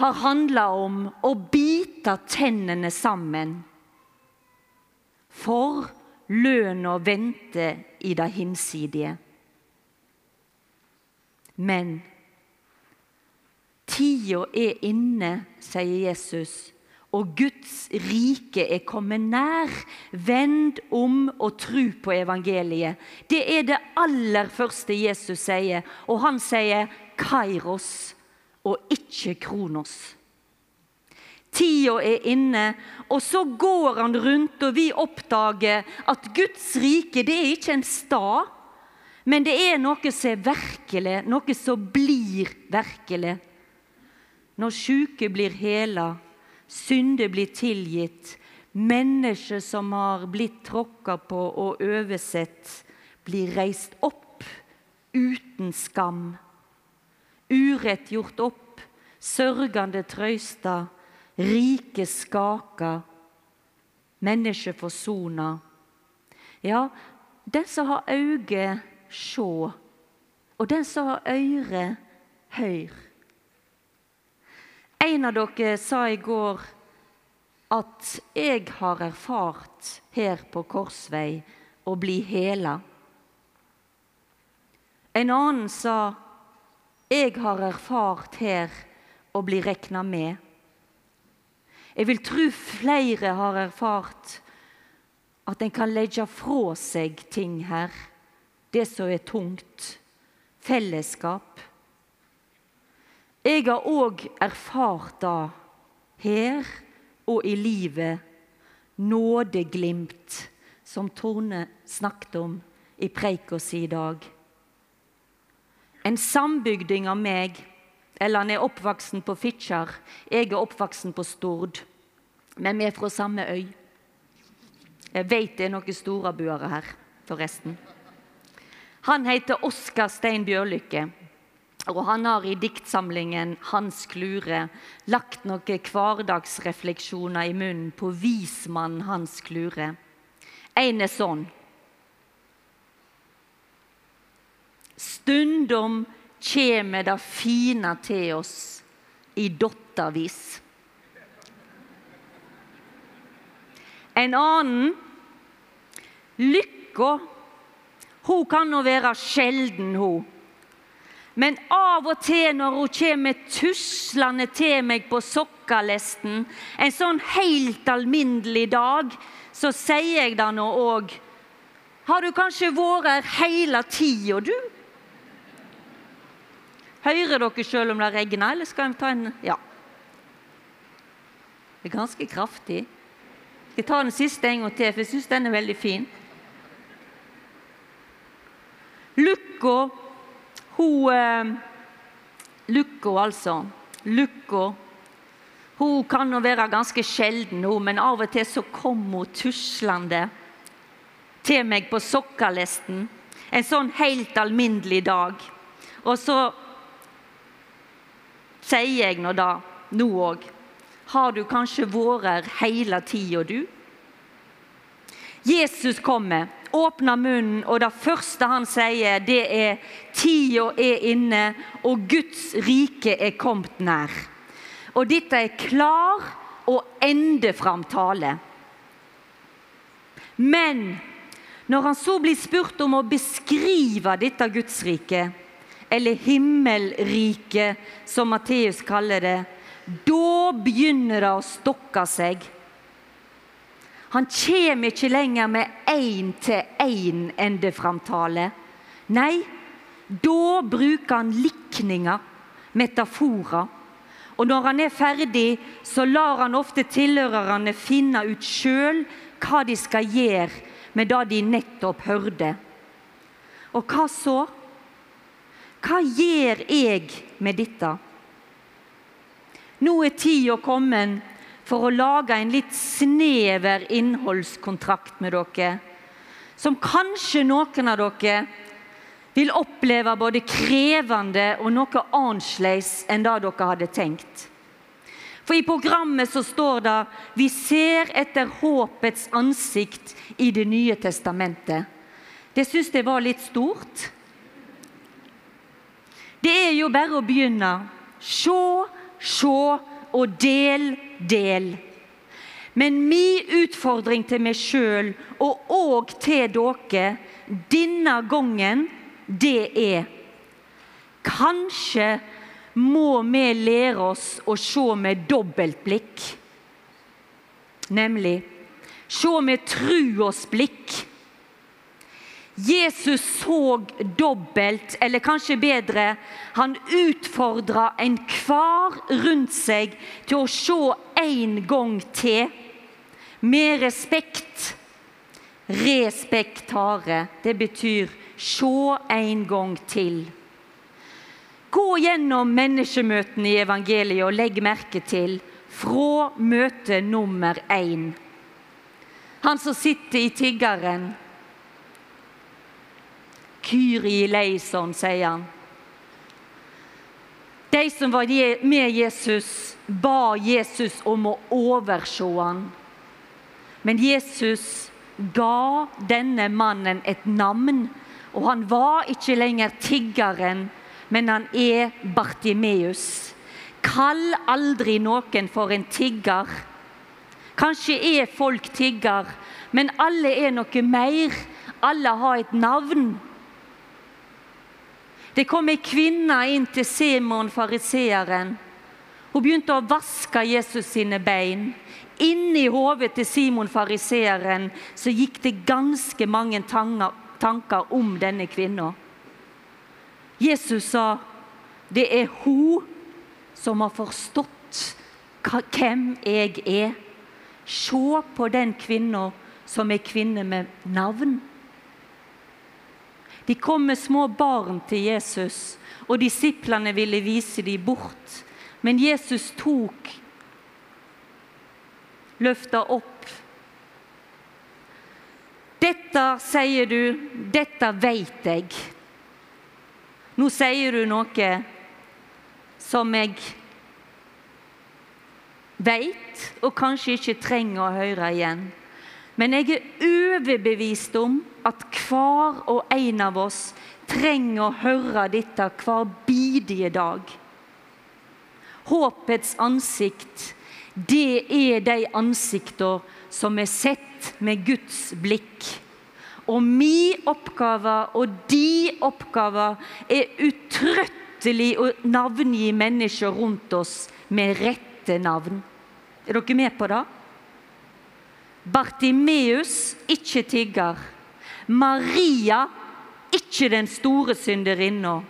har 0.00 0.18
handla 0.24 0.66
om 0.74 1.04
å 1.24 1.32
bite 1.52 2.16
tennene 2.28 2.90
sammen. 2.92 3.54
For 5.30 5.86
lønna 6.28 6.96
venter 6.98 7.82
i 8.00 8.14
det 8.14 8.30
hinsidige. 8.32 9.16
Men 11.56 12.02
tida 13.86 14.44
er 14.52 14.80
inne, 14.84 15.32
sier 15.60 16.08
Jesus 16.08 16.56
og 17.16 17.32
Guds 17.38 17.86
rike 17.92 18.66
er 18.74 18.82
kommet 18.88 19.22
nær. 19.30 19.72
Vend 20.12 20.80
om 20.94 21.28
og 21.38 21.56
tru 21.60 21.88
på 22.02 22.12
evangeliet. 22.16 23.00
Det 23.30 23.42
er 23.58 23.64
det 23.70 23.78
aller 23.96 24.50
første 24.52 24.96
Jesus 24.96 25.46
sier, 25.46 25.86
og 26.10 26.20
han 26.26 26.40
sier 26.42 26.90
kairos 27.18 28.14
og 28.66 28.90
ikke 28.92 29.36
kronos. 29.46 30.16
Tida 31.56 31.96
er 32.04 32.26
inne, 32.28 32.66
og 33.08 33.22
så 33.24 33.44
går 33.48 34.02
han 34.02 34.16
rundt, 34.20 34.60
og 34.66 34.74
vi 34.76 34.90
oppdager 34.92 35.86
at 36.10 36.28
Guds 36.36 36.74
rike 36.82 37.24
det 37.24 37.36
er 37.36 37.52
ikke 37.54 37.78
en 37.78 37.86
stad, 37.86 38.52
men 39.26 39.46
det 39.46 39.56
er 39.58 39.80
noe 39.80 40.12
som 40.12 40.30
er 40.34 40.42
virkelig, 40.46 41.16
noe 41.26 41.56
som 41.56 41.88
blir 41.92 42.52
virkelig. 42.70 43.36
Når 44.56 44.72
syke 44.72 45.28
blir 45.32 45.56
hela, 45.56 46.12
synder 46.68 47.28
blir 47.32 47.50
tilgitt. 47.54 48.36
Mennesker 48.76 49.60
som 49.64 49.90
har 49.96 50.26
blitt 50.28 50.60
tråkka 50.68 51.16
på 51.28 51.40
og 51.64 51.82
oversett, 51.82 52.68
blir 53.26 53.54
reist 53.56 53.96
opp 54.04 54.44
uten 55.16 55.72
skam. 55.74 56.36
Urett 57.50 58.12
gjort 58.12 58.40
opp, 58.44 58.82
sørgende 59.18 60.04
trøysta, 60.06 60.84
rike 61.36 62.06
skaka, 62.06 63.00
mennesker 64.18 64.72
forsona. 64.72 65.58
Ja, 66.60 66.88
den 67.44 67.64
som 67.64 67.86
har 67.86 68.04
øyne, 68.08 68.80
sjå, 69.08 69.72
og 70.58 70.68
den 70.68 70.84
som 70.84 71.06
har 71.06 71.22
øre, 71.28 71.96
høyr. 72.56 72.94
En 75.04 75.28
av 75.28 75.36
dere 75.36 75.76
sa 75.78 76.06
i 76.08 76.16
går 76.16 76.62
at 77.76 78.08
jeg 78.34 78.64
har 78.78 79.02
erfart 79.04 79.90
her 80.16 80.40
på 80.50 80.62
Korsvei 80.64 81.42
å 81.86 81.94
bli 82.00 82.20
hela. 82.24 82.78
En 85.16 85.30
annen 85.30 85.68
sa 85.72 86.14
jeg 87.12 87.36
har 87.38 87.62
erfart 87.68 88.40
her 88.42 88.72
å 89.36 89.42
bli 89.46 89.60
rekna 89.62 90.02
med. 90.02 90.45
Jeg 91.96 92.06
vil 92.10 92.18
tro 92.20 92.50
flere 92.52 93.32
har 93.38 93.56
erfart 93.56 94.40
at 95.48 95.62
en 95.62 95.72
kan 95.72 95.92
legge 95.94 96.26
fra 96.28 96.74
seg 96.76 97.22
ting 97.32 97.62
her, 97.70 97.92
det 98.74 98.84
som 98.90 99.08
er 99.08 99.22
tungt. 99.24 99.94
Fellesskap. 100.66 101.60
Jeg 103.46 103.62
har 103.68 103.86
òg 103.86 104.26
erfart 104.42 105.20
det 105.22 105.50
her 106.24 106.66
og 107.30 107.46
i 107.46 107.54
livet. 107.54 108.18
Nådeglimt, 108.96 110.48
som 110.84 111.08
Tone 111.12 111.66
snakket 111.86 112.36
om 112.40 112.56
i 112.98 113.08
preika 113.08 113.58
si 113.60 113.84
i 113.84 113.90
dag. 113.92 114.24
En 116.04 116.16
sambygding 116.16 117.06
av 117.08 117.20
meg, 117.20 117.60
eller 118.20 118.38
han 118.38 118.50
er 118.50 118.64
oppvoksen 118.64 119.22
på 119.26 119.34
Fitjar, 119.36 119.92
jeg 120.30 120.48
er 120.48 120.56
oppvoksen 120.58 121.12
på 121.16 121.24
Stord. 121.26 121.82
Men 122.56 122.78
vi 122.78 122.86
er 122.88 122.96
fra 122.96 123.10
samme 123.12 123.44
øy. 123.44 123.66
Jeg 125.12 125.30
vet 125.30 125.58
det 125.58 125.66
er 125.66 125.74
noen 125.74 125.96
storabuere 125.96 126.70
her, 126.72 126.88
forresten. 127.28 127.76
Han 129.06 129.26
heter 129.28 129.62
Oskar 129.64 130.08
Stein 130.10 130.44
Bjørlykke. 130.44 131.06
Og 131.86 132.00
han 132.08 132.24
har 132.26 132.42
i 132.42 132.56
diktsamlingen 132.58 133.52
Hans 133.70 134.08
Klure 134.10 134.64
lagt 135.06 135.44
noen 135.46 135.84
hverdagsrefleksjoner 135.86 137.46
i 137.46 137.54
munnen 137.54 137.92
på 137.94 138.10
vismannen 138.10 139.04
Hans 139.06 139.38
Klure. 139.46 139.92
En 140.74 141.00
er 141.00 141.12
sånn. 141.12 141.44
Stundom 144.98 146.02
kjem 146.40 146.98
det 147.06 147.16
fine 147.22 147.94
til 148.04 148.36
oss 148.36 148.54
i 149.36 149.48
dottavis. 149.48 150.38
En 154.16 154.34
annen 154.34 154.94
Lykka, 156.36 157.18
hun 158.28 158.42
kan 158.48 158.68
nå 158.68 158.82
være 158.84 159.14
sjelden, 159.16 159.94
hun. 159.96 160.24
Men 161.36 161.56
av 161.72 162.06
og 162.08 162.20
til 162.24 162.54
når 162.56 162.74
hun 162.74 162.92
kommer 162.98 163.38
tuslende 163.52 164.46
til 164.56 164.84
meg 164.84 165.04
på 165.08 165.20
sokkalesten, 165.24 166.44
en 166.80 166.92
sånn 166.92 167.20
helt 167.36 167.88
alminnelig 167.92 168.66
dag, 168.72 169.12
så 169.52 169.72
sier 169.72 170.26
jeg 170.26 170.36
det 170.36 170.48
nå 170.56 170.66
òg. 170.80 171.12
Har 172.08 172.24
du 172.24 172.32
kanskje 172.36 172.72
vært 172.76 173.08
her 173.08 173.30
hele 173.40 173.82
tida, 173.88 174.40
du? 174.40 174.54
Hører 177.06 177.38
dere 177.38 177.64
sjøl 177.64 177.94
om 177.94 178.02
det 178.02 178.12
regner, 178.16 178.52
eller 178.52 178.66
skal 178.66 178.90
jeg 178.90 178.98
ta 178.98 179.12
en 179.14 179.32
Ja. 179.44 179.56
Det 181.82 181.92
er 181.92 181.98
ganske 181.98 182.26
kraftig. 182.26 182.84
Jeg 183.76 183.86
tar 183.86 184.02
den 184.02 184.10
siste 184.10 184.48
en 184.48 184.64
gang 184.64 184.74
til, 184.74 184.92
for 184.92 185.04
jeg 185.04 185.10
syns 185.12 185.28
den 185.30 185.46
er 185.46 185.54
veldig 185.54 185.76
fin. 185.76 186.06
Lukka 189.16 189.76
hun 190.76 191.12
eh, 191.12 191.54
Lukka, 192.66 193.10
altså. 193.22 193.64
Lukka. 194.02 194.74
Hun 195.78 196.04
kan 196.04 196.30
nå 196.30 196.40
være 196.40 196.68
ganske 196.72 197.02
sjelden, 197.04 197.64
hun, 197.64 197.84
men 197.84 198.00
av 198.02 198.24
og 198.24 198.32
til 198.32 198.46
så 198.48 198.64
kom 198.72 199.04
hun 199.12 199.30
tuslende 199.30 200.26
til 201.46 201.62
meg 201.68 201.86
på 201.90 202.00
sokkalesten 202.02 203.04
en 203.54 203.64
sånn 203.64 203.92
helt 204.00 204.34
alminnelig 204.40 205.04
dag. 205.06 205.42
Og 206.02 206.16
så 206.18 206.38
sier 208.66 209.06
jeg 209.06 209.22
nå 209.22 209.32
da, 209.36 209.56
nå 209.94 210.06
òg, 210.26 210.44
har 211.12 211.32
du 211.32 211.44
kanskje 211.46 211.86
vært 211.90 212.26
her 212.26 212.52
hele 212.60 213.00
tida, 213.06 213.44
du? 213.46 213.66
Jesus 215.46 216.00
kommer, 216.02 216.48
åpner 216.74 217.16
munnen, 217.16 217.60
og 217.70 217.78
det 217.80 217.92
første 217.94 218.48
han 218.50 218.66
sier, 218.66 219.20
det 219.22 219.42
er 219.54 219.76
tida 220.16 220.72
er 220.74 221.04
inne, 221.12 221.44
og 221.86 222.08
Guds 222.10 222.48
rike 222.66 223.14
er 223.14 223.36
kommet 223.38 223.78
nær. 223.78 224.10
Og 224.96 225.06
dette 225.06 225.38
er 225.38 225.54
klar 225.60 226.24
og 226.66 226.98
endefram 227.04 227.84
tale. 227.86 228.34
Men 230.36 230.96
når 231.70 231.82
han 231.82 231.98
så 231.98 232.18
blir 232.22 232.36
spurt 232.38 232.80
om 232.82 232.98
å 232.98 233.06
beskrive 233.06 234.16
dette 234.18 234.48
Guds 234.50 234.82
rike, 234.86 235.28
eller 235.90 236.14
himmelriket, 236.14 237.76
som 238.04 238.28
Matteus 238.28 238.82
kaller 238.86 239.20
det, 239.20 239.44
da 240.06 240.52
begynner 240.52 241.20
det 241.22 241.30
å 241.30 241.42
stokke 241.46 242.06
seg. 242.10 242.38
Han 244.14 244.26
kommer 244.30 244.86
ikke 244.90 245.08
lenger 245.12 245.46
med 245.50 245.66
én-til-én-endeframtale. 245.90 248.50
Nei, 249.14 249.42
da 250.08 250.62
bruker 250.62 251.16
han 251.16 251.32
likninger, 251.34 252.18
metaforer. 252.72 253.66
Og 254.36 254.46
når 254.46 254.62
han 254.68 254.80
er 254.84 254.90
ferdig, 254.92 255.58
så 255.86 256.04
lar 256.04 256.36
han 256.44 256.54
ofte 256.58 256.82
tilhørerne 256.90 257.72
finne 257.76 258.24
ut 258.28 258.42
sjøl 258.44 259.04
hva 259.42 259.64
de 259.66 259.76
skal 259.78 260.04
gjøre 260.08 260.50
med 260.96 261.10
det 261.12 261.24
de 261.30 261.42
nettopp 261.44 262.00
hørte. 262.08 262.54
Og 263.76 263.84
hva 263.84 264.06
så? 264.08 264.46
Hva 265.86 266.00
gjør 266.02 266.64
jeg 266.66 267.12
med 267.38 267.60
dette? 267.60 267.92
Nå 269.86 269.92
er 270.02 270.16
tida 270.18 270.56
kommet 270.58 271.20
for 271.66 271.86
å 271.86 271.92
lage 271.94 272.34
en 272.34 272.50
litt 272.50 272.72
snever 272.74 273.84
innholdskontrakt 273.94 275.20
med 275.22 275.36
dere, 275.36 275.76
som 276.58 276.78
kanskje 276.82 277.44
noen 277.46 277.92
av 277.92 278.02
dere 278.02 278.40
vil 279.36 279.52
oppleve 279.54 280.16
både 280.18 280.42
krevende 280.48 281.46
og 281.60 281.70
noe 281.76 282.04
annerledes 282.10 283.04
enn 283.12 283.22
det 283.22 283.36
dere 283.44 283.70
hadde 283.70 283.90
tenkt. 283.92 284.46
For 285.46 285.54
I 285.54 285.62
programmet 285.62 286.32
så 286.32 286.42
står 286.42 286.80
det 286.82 287.06
'Vi 287.36 287.48
ser 287.48 288.10
etter 288.10 288.50
håpets 288.60 289.28
ansikt 289.30 290.16
i 290.38 290.50
Det 290.50 290.66
nye 290.66 290.96
testamentet'. 290.96 291.86
Det 292.54 292.66
syns 292.66 292.90
jeg 292.90 293.04
var 293.04 293.20
litt 293.20 293.40
stort. 293.40 294.10
Det 296.42 296.54
er 296.68 296.74
jo 296.76 296.90
bare 296.92 297.18
å 297.18 297.24
begynne. 297.24 297.72
Se, 298.20 298.60
se 299.18 299.56
og 300.16 300.36
del, 300.40 300.94
del. 301.20 301.74
Men 302.76 302.98
min 303.08 303.52
utfordring 303.62 304.26
til 304.28 304.42
meg 304.44 304.56
sjøl, 304.58 305.14
og 305.40 305.72
òg 305.72 306.16
til 306.20 306.50
dere 306.52 307.06
denne 307.72 308.18
gangen, 308.28 308.86
det 309.26 309.72
er 309.72 310.12
Kanskje 311.26 312.20
må 312.78 313.22
vi 313.26 313.46
lære 313.58 314.10
oss 314.12 314.26
å 314.46 314.54
se 314.60 314.84
med 315.00 315.24
dobbeltblikk. 315.26 316.26
Nemlig 317.96 318.36
se 319.08 319.32
med 319.42 319.64
truas 319.66 320.44
blikk. 320.50 320.94
Jesus 322.56 323.20
så 323.20 323.84
dobbelt, 324.16 324.96
eller 325.00 325.18
kanskje 325.18 325.56
bedre, 325.60 326.16
han 326.56 326.76
utfordra 326.88 327.90
enhver 328.00 328.96
rundt 329.26 329.52
seg 329.52 329.92
til 330.24 330.40
å 330.40 330.48
se 330.48 330.78
en 331.20 331.58
gang 331.68 331.98
til. 332.16 332.48
Med 333.44 333.82
respekt. 333.84 334.72
Respektare. 335.68 337.26
Det 337.44 337.52
betyr 337.60 338.08
se 338.40 338.96
en 339.12 339.44
gang 339.46 339.76
til. 339.86 340.24
Gå 341.70 341.98
gjennom 342.00 342.54
menneskemøtene 342.56 343.52
i 343.52 343.60
evangeliet 343.60 344.24
og 344.24 344.32
legg 344.32 344.62
merke 344.64 345.02
til 345.04 345.36
fra 345.76 346.30
møte 346.40 347.02
nummer 347.04 347.60
én. 347.68 348.14
Han 349.44 349.60
som 349.60 349.76
sitter 349.76 350.24
i 350.24 350.32
tiggeren. 350.32 351.10
Kyri 353.66 354.26
leison, 354.30 354.94
sier 354.94 355.26
han. 355.26 355.44
De 357.70 357.90
som 357.90 358.12
var 358.14 358.30
med 358.62 358.90
Jesus, 358.90 359.76
ba 359.86 360.36
Jesus 360.36 361.00
om 361.04 361.26
å 361.26 361.38
overse 361.50 362.24
han. 362.38 362.62
Men 363.82 363.98
Jesus 363.98 364.90
ga 365.34 365.86
denne 366.08 366.48
mannen 366.48 367.02
et 367.04 367.26
navn, 367.26 367.88
og 368.34 368.48
han 368.48 368.64
var 368.70 369.10
ikke 369.10 369.36
lenger 369.36 369.74
tiggeren, 369.80 370.66
men 371.08 371.28
han 371.28 371.46
er 371.52 371.92
Bartimeus. 372.14 373.34
Kall 373.82 374.34
aldri 374.50 374.98
noen 374.98 375.46
for 375.52 375.70
en 375.74 375.86
tigger. 375.90 376.48
Kanskje 377.56 377.96
er 378.18 378.26
folk 378.30 378.66
tigger, 378.74 379.30
men 379.72 379.92
alle 380.02 380.34
er 380.34 380.52
noe 380.54 380.82
mer. 380.82 381.34
Alle 381.84 382.12
har 382.20 382.42
et 382.42 382.52
navn. 382.52 383.14
Det 385.36 385.44
kom 385.44 385.68
ei 385.68 385.76
kvinne 385.76 386.38
inn 386.48 386.64
til 386.72 386.86
Simon 386.88 387.50
fariseeren. 387.52 388.54
Hun 389.34 389.42
begynte 389.44 389.74
å 389.74 389.84
vaske 389.84 390.40
Jesus 390.48 390.88
sine 390.88 391.18
bein. 391.20 391.74
Inni 392.24 392.62
hodet 392.72 393.12
til 393.18 393.26
Simon 393.28 393.68
fariseeren 393.68 394.70
så 394.96 395.12
gikk 395.12 395.42
det 395.44 395.58
ganske 395.68 396.24
mange 396.24 396.62
tanker 396.64 397.92
om 397.92 398.14
denne 398.16 398.46
kvinna. 398.48 398.94
Jesus 400.40 400.84
sa, 400.84 401.18
'Det 401.92 402.20
er 402.20 402.26
hun 402.44 402.86
som 403.54 403.80
har 403.80 403.90
forstått 403.90 404.96
hvem 405.42 406.16
jeg 406.24 406.62
er. 406.66 406.94
Se 407.66 408.22
på 408.36 408.48
den 408.48 408.74
kvinna 408.74 409.30
som 409.66 409.90
er 409.90 409.98
kvinne 409.98 410.44
med 410.44 410.66
navn. 410.84 411.40
De 413.46 413.54
kom 413.54 413.86
med 413.86 413.98
små 413.98 414.26
barn 414.28 414.80
til 414.88 415.06
Jesus, 415.06 415.76
og 416.08 416.18
disiplene 416.18 416.92
ville 416.94 417.20
vise 417.22 417.62
dem 417.62 417.84
bort. 417.84 418.40
Men 418.82 418.98
Jesus 418.98 419.52
tok, 419.58 420.10
løfta 422.42 422.82
opp. 422.92 423.30
Dette 425.82 426.24
sier 426.42 426.88
du, 426.90 427.00
dette 427.52 427.92
veit 428.02 428.46
jeg. 428.46 428.66
Nå 430.36 430.48
sier 430.52 430.92
du 430.92 431.06
noe 431.08 431.50
som 432.82 433.14
jeg 433.16 433.36
veit, 435.76 436.42
og 436.64 436.74
kanskje 436.76 437.16
ikke 437.16 437.38
trenger 437.42 437.84
å 437.84 437.94
høre 437.94 438.32
igjen. 438.34 438.66
Men 439.36 439.52
jeg 439.52 439.76
er 439.76 440.06
overbevist 440.06 441.16
om 441.20 441.40
at 441.66 441.82
hver 442.06 442.62
og 442.72 442.92
en 442.94 443.20
av 443.20 443.36
oss 443.46 443.60
trenger 444.08 444.68
å 444.68 444.76
høre 444.82 445.26
dette 445.32 445.66
hver 445.82 446.06
bidige 446.28 446.90
dag. 446.94 447.20
Håpets 448.86 449.56
ansikt, 449.60 450.52
det 450.94 451.44
er 451.52 451.82
de 451.84 452.06
ansikter 452.16 453.02
som 453.32 453.58
er 453.60 453.68
sett 453.68 454.30
med 454.40 454.64
Guds 454.64 455.10
blikk. 455.20 455.66
Og 456.46 456.62
min 456.62 457.26
oppgave 457.26 457.96
og 458.16 458.32
de 458.48 458.94
oppgave 459.04 459.72
er 460.08 460.30
utrøttelig 460.46 461.72
å 461.82 461.90
navngi 462.06 462.70
mennesker 462.72 463.34
rundt 463.34 463.74
oss 463.76 464.06
med 464.28 464.54
rette 464.62 465.18
navn. 465.20 465.58
Er 466.26 466.38
dere 466.38 466.58
med 466.58 466.78
på 466.78 466.88
det? 466.90 467.02
Bartimeus, 468.72 469.94
ikke 470.10 470.42
tigger. 470.42 470.98
Maria, 471.66 472.66
ikke 473.34 473.68
den 473.70 473.86
store 473.86 474.34
synderinna. 474.34 475.20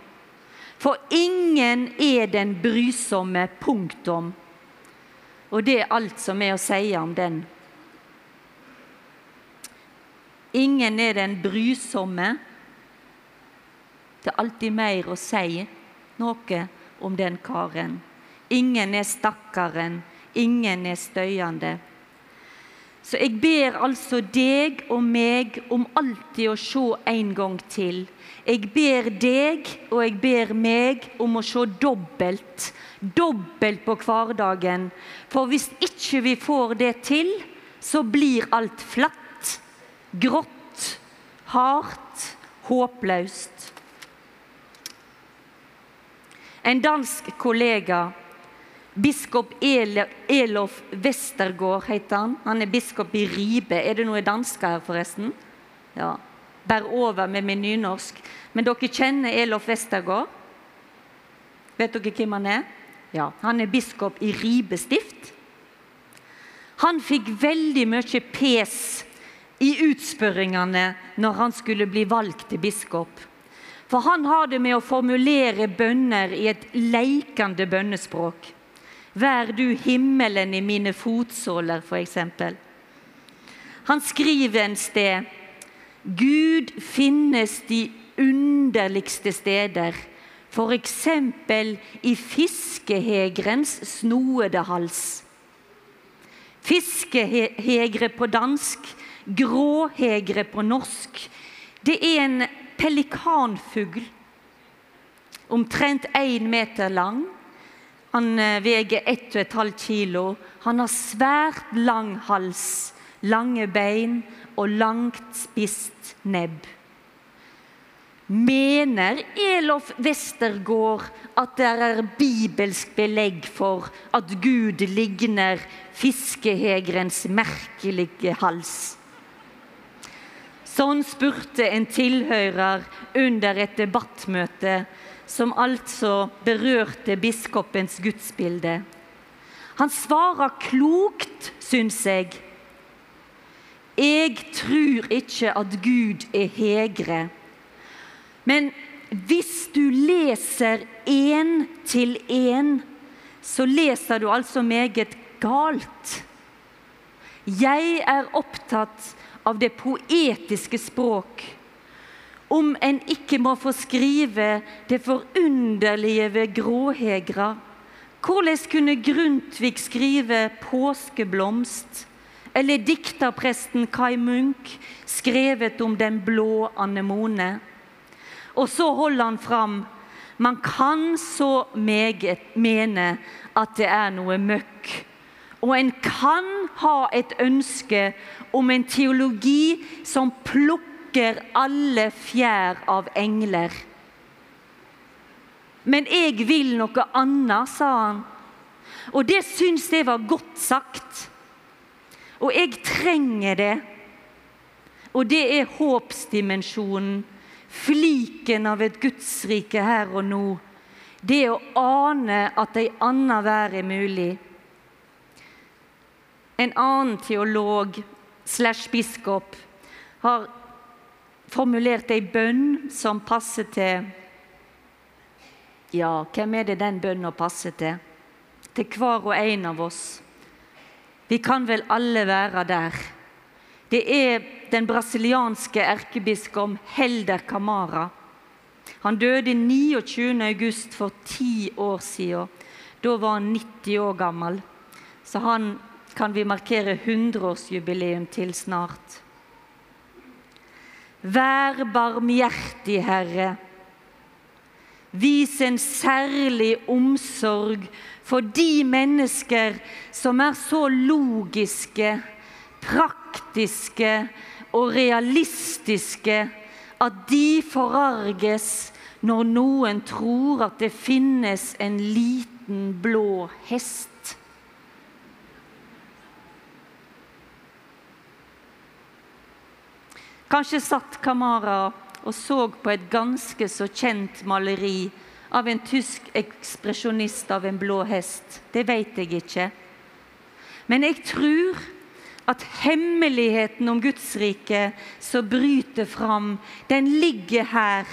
For 0.78 0.96
ingen 1.10 1.88
er 2.00 2.26
den 2.26 2.56
brysomme. 2.62 3.48
Punktum. 3.60 4.32
Og 5.50 5.64
det 5.64 5.80
er 5.80 5.92
alt 5.92 6.20
som 6.20 6.42
er 6.42 6.54
å 6.56 6.60
si 6.60 6.92
om 6.98 7.14
den. 7.16 7.42
Ingen 10.56 11.00
er 11.00 11.16
den 11.16 11.36
brysomme. 11.42 12.36
Det 14.22 14.32
er 14.32 14.40
alltid 14.40 14.72
mer 14.72 15.08
å 15.12 15.16
si 15.20 15.66
noe 16.18 16.60
om 17.04 17.16
den 17.16 17.36
karen. 17.44 18.00
Ingen 18.50 18.94
er 18.94 19.04
stakkaren, 19.06 20.00
ingen 20.34 20.86
er 20.86 20.96
støyende. 20.98 21.76
Så 23.06 23.20
jeg 23.20 23.36
ber 23.38 23.76
altså 23.86 24.18
deg 24.34 24.80
og 24.90 24.98
meg 25.06 25.60
om 25.70 25.84
alltid 25.94 26.48
å 26.50 26.56
se 26.58 26.82
en 27.06 27.28
gang 27.38 27.60
til. 27.70 28.00
Jeg 28.42 28.66
ber 28.74 29.10
deg 29.22 29.68
og 29.92 30.00
jeg 30.02 30.16
ber 30.24 30.50
meg 30.58 31.06
om 31.22 31.38
å 31.38 31.44
se 31.46 31.62
dobbelt. 31.78 32.72
Dobbelt 32.98 33.84
på 33.86 33.94
hverdagen. 34.02 34.88
For 35.30 35.46
hvis 35.46 35.68
ikke 35.78 36.24
vi 36.26 36.34
får 36.48 36.74
det 36.82 36.92
til, 37.06 37.30
så 37.78 38.02
blir 38.02 38.48
alt 38.50 38.82
flatt, 38.82 39.54
grått, 40.10 40.90
hardt, 41.54 42.28
håpløst. 42.66 43.70
En 46.66 46.82
dansk 46.82 47.30
kollega 47.38 48.08
Biskop 48.96 49.52
Elof 49.60 50.82
Westergård 50.90 51.84
heter 51.84 52.16
han. 52.16 52.36
Han 52.44 52.62
er 52.64 52.70
biskop 52.72 53.12
i 53.14 53.26
Ribe. 53.28 53.76
Er 53.76 53.98
det 53.98 54.06
noen 54.08 54.24
dansker 54.24 54.76
her, 54.76 54.80
forresten? 54.84 55.34
Ja. 55.92 56.14
Bær 56.66 56.88
over 56.88 57.28
med 57.28 57.44
min 57.44 57.60
nynorsk. 57.60 58.16
Men 58.56 58.64
dere 58.64 58.88
kjenner 58.88 59.36
Elof 59.36 59.68
Westergård? 59.68 60.32
Vet 61.76 61.92
dere 61.92 62.14
hvem 62.16 62.38
han 62.38 62.48
er? 62.54 62.64
Ja, 63.12 63.30
Han 63.40 63.60
er 63.60 63.68
biskop 63.70 64.16
i 64.24 64.32
Ribe 64.32 64.78
stift. 64.80 65.32
Han 66.80 66.98
fikk 67.00 67.28
veldig 67.40 67.86
mye 67.88 68.20
pes 68.32 69.04
i 69.60 69.76
utspørringene 69.86 70.88
når 71.20 71.38
han 71.38 71.52
skulle 71.52 71.86
bli 71.88 72.04
valgt 72.08 72.48
til 72.50 72.60
biskop. 72.60 73.12
For 73.88 74.02
han 74.04 74.24
har 74.26 74.48
det 74.50 74.58
med 74.60 74.76
å 74.76 74.84
formulere 74.84 75.68
bønner 75.68 76.32
i 76.34 76.48
et 76.50 76.66
leikende 76.74 77.68
bønnespråk. 77.70 78.55
Vær 79.16 79.52
du 79.56 79.70
himmelen 79.80 80.52
i 80.54 80.60
mine 80.60 80.92
fotsåler, 80.92 81.80
f.eks. 81.80 82.18
Han 83.86 84.02
skriver 84.04 84.64
en 84.66 84.76
sted 84.76 85.24
Gud 86.06 86.70
finnes 86.78 87.62
de 87.66 87.88
underligste 88.18 89.32
steder, 89.34 89.96
f.eks. 90.52 91.06
i 92.02 92.12
fiskehegerens 92.14 93.80
snoede 93.98 94.62
hals. 94.68 95.24
Fiskehegre 96.62 98.08
på 98.14 98.28
dansk, 98.30 98.86
gråhegre 99.26 100.44
på 100.44 100.62
norsk. 100.62 101.18
Det 101.82 101.98
er 101.98 102.24
en 102.24 102.46
pelikanfugl, 102.78 104.04
omtrent 105.48 106.06
én 106.14 106.46
meter 106.50 106.88
lang. 106.88 107.24
Han 108.16 108.38
eh, 108.40 108.62
veier 108.64 109.04
1,5 109.04 109.74
kilo. 109.76 110.30
Han 110.64 110.80
har 110.80 110.88
svært 110.88 111.74
lang 111.76 112.14
hals, 112.30 112.94
lange 113.28 113.66
bein 113.68 114.22
og 114.56 114.72
langt 114.72 115.20
spist 115.36 116.14
nebb. 116.24 116.64
Mener 118.26 119.20
Elof 119.38 119.92
Westergård 120.02 121.04
at 121.38 121.52
det 121.60 121.68
er 121.68 122.00
bibelsk 122.18 122.96
belegg 122.96 123.44
for 123.46 123.86
at 124.16 124.32
Gud 124.42 124.80
ligner 124.96 125.60
fiskehegerens 125.94 127.20
merkelige 127.30 128.34
hals? 128.40 128.96
Sånn 130.66 131.04
spurte 131.06 131.68
en 131.68 131.86
tilhører 131.86 132.82
under 133.16 133.62
et 133.62 133.76
debattmøte 133.78 134.80
som 135.26 135.52
altså 135.58 136.28
berørte 136.46 137.16
biskopens 137.18 137.98
gudsbilde. 138.02 138.80
Han 139.76 139.92
svarer 139.92 140.54
klokt, 140.62 141.52
syns 141.60 141.98
jeg. 142.06 142.30
Jeg 143.96 144.36
tror 144.54 145.08
ikke 145.12 145.52
at 145.56 145.78
Gud 145.82 146.26
er 146.36 146.48
hegre. 146.52 147.20
Men 148.44 148.70
hvis 149.10 149.68
du 149.74 149.82
leser 149.90 150.86
én 151.08 151.66
til 151.86 152.16
én, 152.28 152.78
så 153.42 153.66
leser 153.66 154.18
du 154.18 154.30
altså 154.30 154.62
meget 154.62 155.16
galt. 155.40 156.22
Jeg 157.46 158.02
er 158.06 158.26
opptatt 158.34 159.12
av 159.46 159.58
det 159.58 159.72
poetiske 159.78 160.78
språk. 160.82 161.44
Om 162.50 162.76
en 162.82 163.00
ikke 163.10 163.38
må 163.42 163.54
få 163.58 163.72
skrive 163.74 164.60
det 164.88 165.00
forunderlige 165.02 166.34
ved 166.34 166.54
gråhegra. 166.54 167.56
Hvordan 168.26 168.58
kunne 168.70 169.02
Grundtvig 169.02 169.78
skrive 169.78 170.50
'Påskeblomst'? 170.60 172.06
Eller 172.54 172.78
dikterpresten 172.78 173.86
Kai 173.86 174.16
Munch 174.16 174.78
skrevet 175.06 175.80
om 175.80 175.96
den 175.96 176.22
blå 176.26 176.68
anemone? 176.76 177.60
Og 178.54 178.68
så 178.68 178.94
holder 178.94 179.24
han 179.24 179.38
fram 179.38 179.86
man 180.38 180.56
kan 180.56 181.18
så 181.18 181.64
meget 181.74 182.56
mene 182.56 183.18
at 183.56 183.68
det 183.76 183.86
er 183.88 184.10
noe 184.10 184.36
møkk. 184.38 184.90
Og 185.64 185.72
en 185.78 185.92
kan 186.02 186.48
ha 186.82 187.06
et 187.16 187.32
ønske 187.40 188.12
om 188.52 188.70
en 188.70 188.84
teologi 188.84 189.84
som 190.04 190.32
plukker 190.44 190.95
alle 191.56 192.10
fjær 192.14 192.82
av 192.90 193.08
engler. 193.16 193.72
Men 195.86 196.08
jeg 196.10 196.46
vil 196.48 196.74
noe 196.78 197.04
annet, 197.14 197.70
sa 197.70 197.90
han. 198.00 198.22
Og 199.14 199.26
det 199.28 199.42
syns 199.46 199.86
jeg 199.92 200.06
var 200.08 200.24
godt 200.26 200.58
sagt. 200.58 201.26
Og 202.42 202.50
jeg 202.54 202.80
trenger 202.84 203.58
det. 203.58 203.74
Og 205.16 205.28
det 205.30 205.44
er 205.56 205.70
håpsdimensjonen, 205.78 207.22
fliken 207.76 208.66
av 208.68 208.82
et 208.84 208.98
gudsrike 209.00 209.82
her 209.82 210.10
og 210.12 210.26
nå. 210.26 210.44
Det 211.26 211.46
å 211.50 211.56
ane 211.80 212.50
at 212.58 212.76
ei 212.78 212.90
anna 213.02 213.40
vær 213.44 213.74
er 213.74 213.86
mulig. 213.86 214.34
En 216.60 216.72
annen 216.72 217.16
teolog 217.24 217.98
slash 218.48 218.90
biskop 218.92 219.56
har 220.22 220.46
formulert 221.52 222.10
ei 222.10 222.20
bønn 222.20 222.90
som 222.90 223.20
passer 223.20 223.68
til 223.72 224.06
Ja, 225.94 226.24
hvem 226.34 226.54
er 226.58 226.64
det 226.66 226.80
den 226.80 226.98
bønna 227.00 227.30
passer 227.30 227.70
til? 227.78 227.96
til 228.76 228.98
hver 228.98 229.24
og 229.24 229.34
en 229.36 229.66
av 229.70 229.80
oss. 229.80 230.20
Vi 231.28 231.38
kan 231.42 231.66
vel 231.68 231.84
alle 231.90 232.26
være 232.28 232.64
der. 232.68 232.98
Det 233.90 234.02
er 234.04 234.44
den 234.70 234.86
brasilianske 234.86 235.80
erkebiskop 235.80 236.76
Helder 236.96 237.42
Camara. 237.48 238.08
Han 239.02 239.18
døde 239.18 239.54
29. 239.54 240.42
august 240.42 240.94
for 240.94 241.12
ti 241.24 241.70
år 241.76 242.02
siden. 242.02 242.48
Da 243.02 243.16
var 243.16 243.38
han 243.38 243.52
90 243.54 243.98
år 243.98 244.16
gammel. 244.18 244.60
Så 245.24 245.38
han 245.38 245.78
kan 246.16 246.34
vi 246.34 246.44
markere 246.44 246.96
100-årsjubileum 246.96 248.26
til 248.30 248.54
snart. 248.54 249.22
Vær 251.26 251.80
barmhjertig, 251.90 253.00
Herre. 253.02 253.56
Vis 255.16 255.60
en 255.64 255.78
særlig 255.80 256.76
omsorg 256.92 257.86
for 258.26 258.44
de 258.44 258.84
mennesker 258.86 259.78
som 260.14 260.42
er 260.44 260.54
så 260.58 260.84
logiske, 260.92 262.12
praktiske 262.84 264.12
og 264.76 264.92
realistiske 264.94 266.38
at 267.02 267.22
de 267.30 267.62
forarges 267.64 268.68
når 269.26 269.48
noen 269.50 270.02
tror 270.06 270.66
at 270.68 270.78
det 270.80 270.92
finnes 270.94 271.72
en 271.82 271.96
liten 272.00 272.92
blå 273.02 273.48
hest. 273.70 274.15
Kanskje 280.46 280.78
satt 280.78 281.16
Kamara 281.22 281.88
og 282.26 282.34
så 282.34 282.68
på 282.70 282.92
et 282.92 283.08
ganske 283.10 283.66
så 283.70 283.88
kjent 283.90 284.44
maleri 284.46 285.08
av 285.50 285.66
en 285.66 285.80
tysk 285.82 286.28
ekspresjonist 286.38 287.50
av 287.54 287.66
en 287.66 287.78
blå 287.78 288.00
hest. 288.06 288.60
Det 288.70 288.84
vet 288.86 289.18
jeg 289.18 289.40
ikke. 289.40 289.66
Men 290.86 291.06
jeg 291.06 291.22
tror 291.26 291.80
at 292.46 292.62
hemmeligheten 292.84 293.88
om 293.90 294.00
Guds 294.02 294.28
rike 294.38 294.92
som 295.22 295.48
bryter 295.50 296.06
fram, 296.06 296.56
den 296.86 297.08
ligger 297.18 297.66
her. 297.72 298.06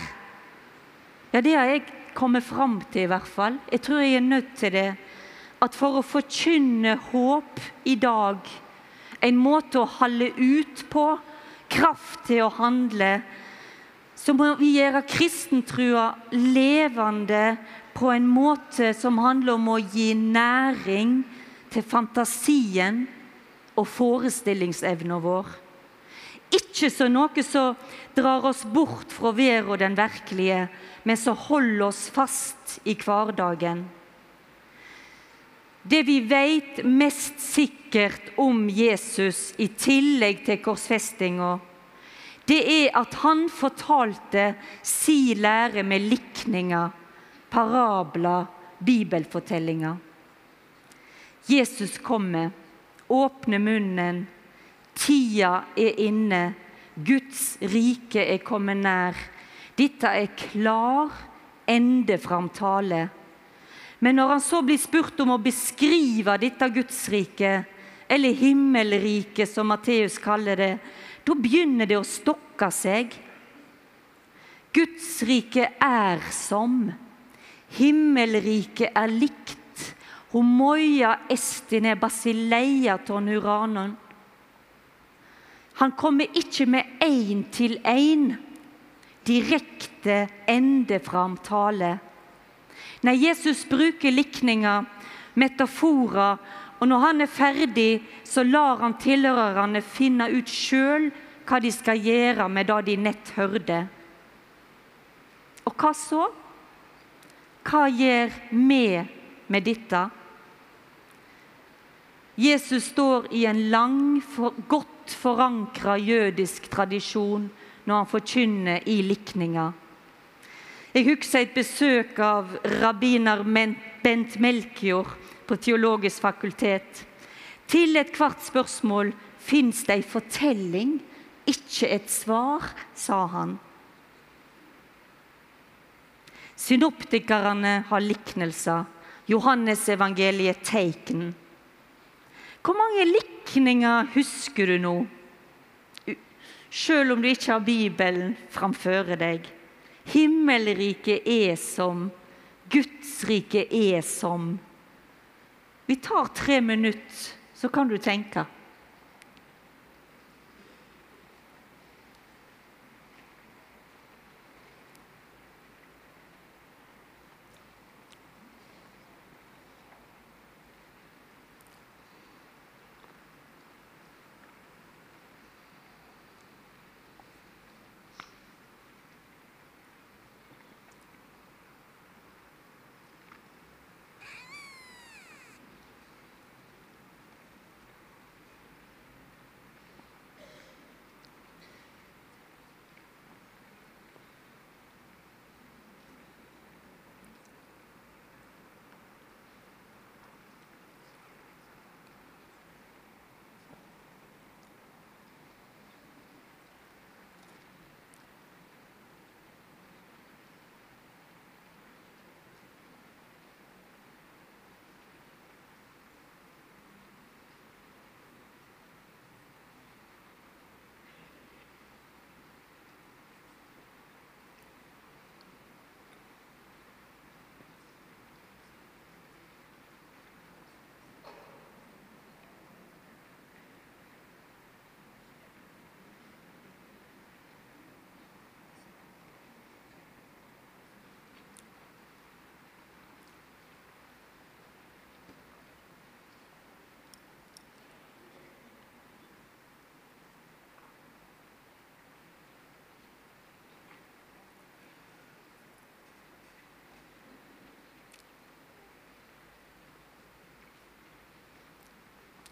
Ja, 1.34 1.41
det 1.41 1.54
har 1.54 1.69
jeg 1.69 1.86
kommet 2.17 2.46
fram 2.46 2.80
til, 2.93 3.06
i 3.06 3.12
hvert 3.12 3.30
fall. 3.30 3.60
Jeg 3.72 3.82
tror 3.86 4.02
jeg 4.02 4.17
er 4.17 4.26
nødt 4.26 4.56
til 4.58 4.74
det. 4.74 4.89
At 5.62 5.78
for 5.78 6.00
å 6.00 6.06
forkynne 6.06 6.98
håp 7.12 7.62
i 7.86 7.93
dag, 7.96 8.41
en 9.22 9.38
måte 9.39 9.80
å 9.80 9.91
holde 10.00 10.32
ut 10.34 10.84
på, 10.89 11.06
kraft 11.73 12.27
til 12.29 12.45
å 12.45 12.53
handle, 12.53 13.17
så 14.15 14.36
må 14.38 14.53
vi 14.59 14.75
gjøre 14.77 15.03
kristentrua 15.09 16.13
levende 16.31 17.57
på 17.97 18.12
en 18.13 18.27
måte 18.29 18.93
som 18.97 19.19
handler 19.21 19.57
om 19.57 19.73
å 19.73 19.81
gi 19.81 20.13
næring 20.17 21.19
til 21.73 21.86
fantasien 21.86 23.03
og 23.73 23.89
forestillingsevna 23.89 25.17
vår. 25.21 25.49
Ikke 26.53 26.91
som 26.93 27.09
noe 27.13 27.43
som 27.45 27.77
drar 28.13 28.45
oss 28.45 28.62
bort 28.69 29.13
fra 29.13 29.33
verden 29.33 29.71
og 29.73 29.81
den 29.81 29.97
virkelige, 29.97 30.67
men 31.03 31.17
som 31.17 31.38
holder 31.49 31.88
oss 31.89 32.05
fast 32.13 32.77
i 32.86 32.93
hverdagen. 32.93 33.88
Det 35.84 36.04
vi 36.08 36.19
vet 36.24 36.80
mest 36.88 37.39
sikkert 37.43 38.32
om 38.39 38.69
Jesus, 38.72 39.52
i 39.60 39.67
tillegg 39.67 40.46
til 40.48 40.62
korsfestinga, 40.63 41.58
det 42.48 42.60
er 42.67 42.96
at 43.00 43.15
han 43.24 43.46
fortalte 43.52 44.54
si 44.84 45.36
lære 45.36 45.84
med 45.88 46.08
likninger, 46.12 46.89
parabler, 47.52 48.48
bibelfortellinger. 48.84 49.96
Jesus 51.48 51.98
kommer, 52.04 52.52
åpner 53.10 53.60
munnen. 53.60 54.24
Tida 54.96 55.63
er 55.76 56.00
inne. 56.00 56.43
Guds 56.96 57.58
rike 57.60 58.24
er 58.24 58.43
kommet 58.46 58.80
nær. 58.84 59.17
Dette 59.76 60.08
er 60.08 60.32
klar, 60.38 61.12
endefram 61.67 62.52
tale. 62.54 63.08
Men 64.03 64.17
når 64.19 64.33
han 64.33 64.41
så 64.43 64.59
blir 64.65 64.79
spurt 64.81 65.21
om 65.23 65.31
å 65.37 65.39
beskrive 65.39 66.35
dette 66.41 66.67
Gudsriket, 66.75 67.69
eller 68.11 68.35
himmelriket 68.35 69.47
som 69.47 69.69
Matteus 69.71 70.17
kaller 70.19 70.59
det, 70.59 70.73
da 71.23 71.35
begynner 71.39 71.87
det 71.87 71.95
å 71.95 72.03
stokke 72.03 72.67
seg. 72.75 73.15
Gudsriket 74.75 75.79
er 75.79 76.19
som. 76.35 76.91
Himmelriket 77.79 78.91
er 78.91 79.07
likt. 79.07 79.59
Homoia 80.33 81.15
estine 81.31 81.95
basileia 82.01 82.97
ton 83.07 83.31
uranon. 83.31 83.95
Han 85.79 85.93
kommer 85.97 86.27
ikke 86.37 86.67
med 86.69 86.99
én 87.01 87.45
til 87.53 87.79
én, 87.87 88.33
direkte 89.23 90.25
endeframtale. 90.49 91.93
tale. 91.93 92.12
Nei, 93.03 93.17
Jesus 93.19 93.65
bruker 93.67 94.13
likninger, 94.13 94.85
metaforer, 95.35 96.37
og 96.79 96.87
når 96.87 96.99
han 96.99 97.23
er 97.23 97.31
ferdig, 97.31 97.91
så 98.27 98.43
lar 98.43 98.81
han 98.83 98.95
tilhørerne 98.99 99.81
finne 99.83 100.29
ut 100.31 100.49
sjøl 100.51 101.09
hva 101.47 101.59
de 101.63 101.71
skal 101.71 101.99
gjøre 101.99 102.47
med 102.51 102.67
det 102.67 102.79
de 102.87 102.95
nett 102.99 103.33
hørte. 103.35 103.83
Og 105.63 105.75
hva 105.79 105.91
så? 105.95 106.25
Hva 107.63 107.85
gjør 107.87 108.33
vi 108.51 108.85
med 109.47 109.63
dette? 109.67 110.01
Jesus 112.35 112.89
står 112.91 113.29
i 113.31 113.45
en 113.45 113.61
lang, 113.69 114.01
for, 114.19 114.55
godt 114.67 115.13
forankra 115.13 115.99
jødisk 116.01 116.67
tradisjon 116.71 117.45
når 117.85 117.95
han 117.95 118.09
forkynner 118.09 118.87
i 118.89 119.01
likninga. 119.05 119.69
Jeg 120.93 121.08
husker 121.08 121.41
et 121.41 121.56
besøk 121.56 122.19
av 122.21 122.51
rabbiner 122.77 123.39
Bent 124.03 124.36
Melkjord 124.38 125.10
på 125.49 125.56
Teologisk 125.58 126.21
fakultet. 126.21 126.99
Til 127.65 127.97
ethvert 127.97 128.43
spørsmål 128.45 129.10
fins 129.41 129.79
det 129.88 129.95
ei 129.95 130.03
fortelling, 130.06 130.99
ikke 131.49 131.89
et 131.95 132.12
svar, 132.13 132.67
sa 132.93 133.23
han. 133.32 133.56
Synoptikerne 136.53 137.73
har 137.89 138.06
liknelser. 138.06 138.86
Johannesevangeliet 139.27 140.62
teiken. 140.67 141.32
Hvor 142.62 142.77
mange 142.77 143.08
likninger 143.10 144.13
husker 144.13 144.69
du 144.69 144.77
nå? 144.84 144.95
Selv 146.69 147.15
om 147.15 147.21
du 147.23 147.32
ikke 147.32 147.56
har 147.56 147.65
Bibelen 147.65 148.38
framføre 148.53 149.17
deg. 149.17 149.49
Himmelriket 150.03 151.27
er 151.27 151.55
som, 151.59 152.09
Guds 152.69 153.23
rike 153.29 153.65
er 153.69 154.01
som. 154.01 154.57
Vi 155.85 155.95
tar 155.95 156.31
tre 156.35 156.59
minutter, 156.61 157.33
så 157.53 157.69
kan 157.69 157.87
du 157.87 157.97
tenke. 157.97 158.45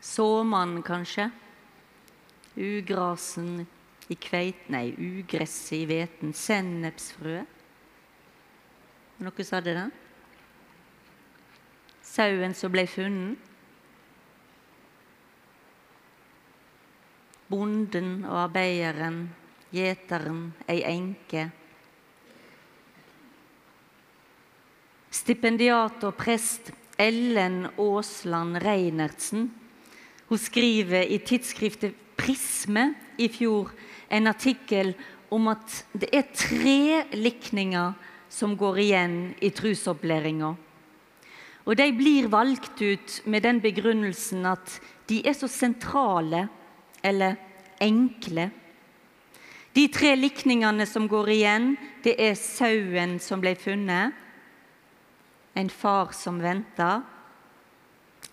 Såmannen, 0.01 0.81
kanskje. 0.83 1.29
Ugrasen 2.57 3.67
i 4.09 4.15
kveit... 4.17 4.67
Nei, 4.73 4.89
ugresset 4.97 5.77
i 5.77 5.85
hveten. 5.85 6.33
Sennepsfrø. 6.33 7.43
Noen 9.21 9.45
sa 9.45 9.61
det, 9.61 9.77
da? 9.77 9.85
Sauen 12.01 12.57
som 12.57 12.73
ble 12.73 12.87
funnet. 12.89 13.47
Bonden 17.51 18.21
og 18.23 18.45
arbeideren, 18.47 19.25
gjeteren, 19.75 20.45
ei 20.71 20.81
enke. 20.87 21.49
Stipendiat 25.11 26.05
og 26.07 26.15
prest 26.15 26.71
Ellen 26.95 27.65
Aasland 27.75 28.61
Reinertsen 28.63 29.49
hun 30.31 30.39
skriver 30.39 31.09
i 31.11 31.17
tidsskriftet 31.19 31.97
Prisme 32.15 32.93
i 33.19 33.27
fjor 33.27 33.73
en 34.13 34.29
artikkel 34.31 34.93
om 35.33 35.49
at 35.51 35.81
det 35.91 36.07
er 36.15 36.29
tre 36.31 37.01
likninger 37.17 37.97
som 38.31 38.53
går 38.55 38.79
igjen 38.79 39.17
i 39.43 39.49
trusopplæringa. 39.51 40.53
Og 41.67 41.75
de 41.75 41.89
blir 41.97 42.29
valgt 42.31 42.79
ut 42.79 43.17
med 43.25 43.43
den 43.43 43.59
begrunnelsen 43.59 44.47
at 44.47 44.77
de 45.09 45.19
er 45.27 45.35
så 45.35 45.51
sentrale, 45.51 46.45
eller 47.03 47.35
enkle. 47.81 48.47
De 49.75 49.87
tre 49.91 50.15
likningene 50.15 50.85
som 50.87 51.09
går 51.11 51.35
igjen, 51.35 51.71
det 52.05 52.15
er 52.21 52.39
sauen 52.39 53.19
som 53.19 53.43
ble 53.43 53.55
funnet, 53.59 54.15
en 55.59 55.69
far 55.69 56.13
som 56.15 56.39
venta. 56.39 57.01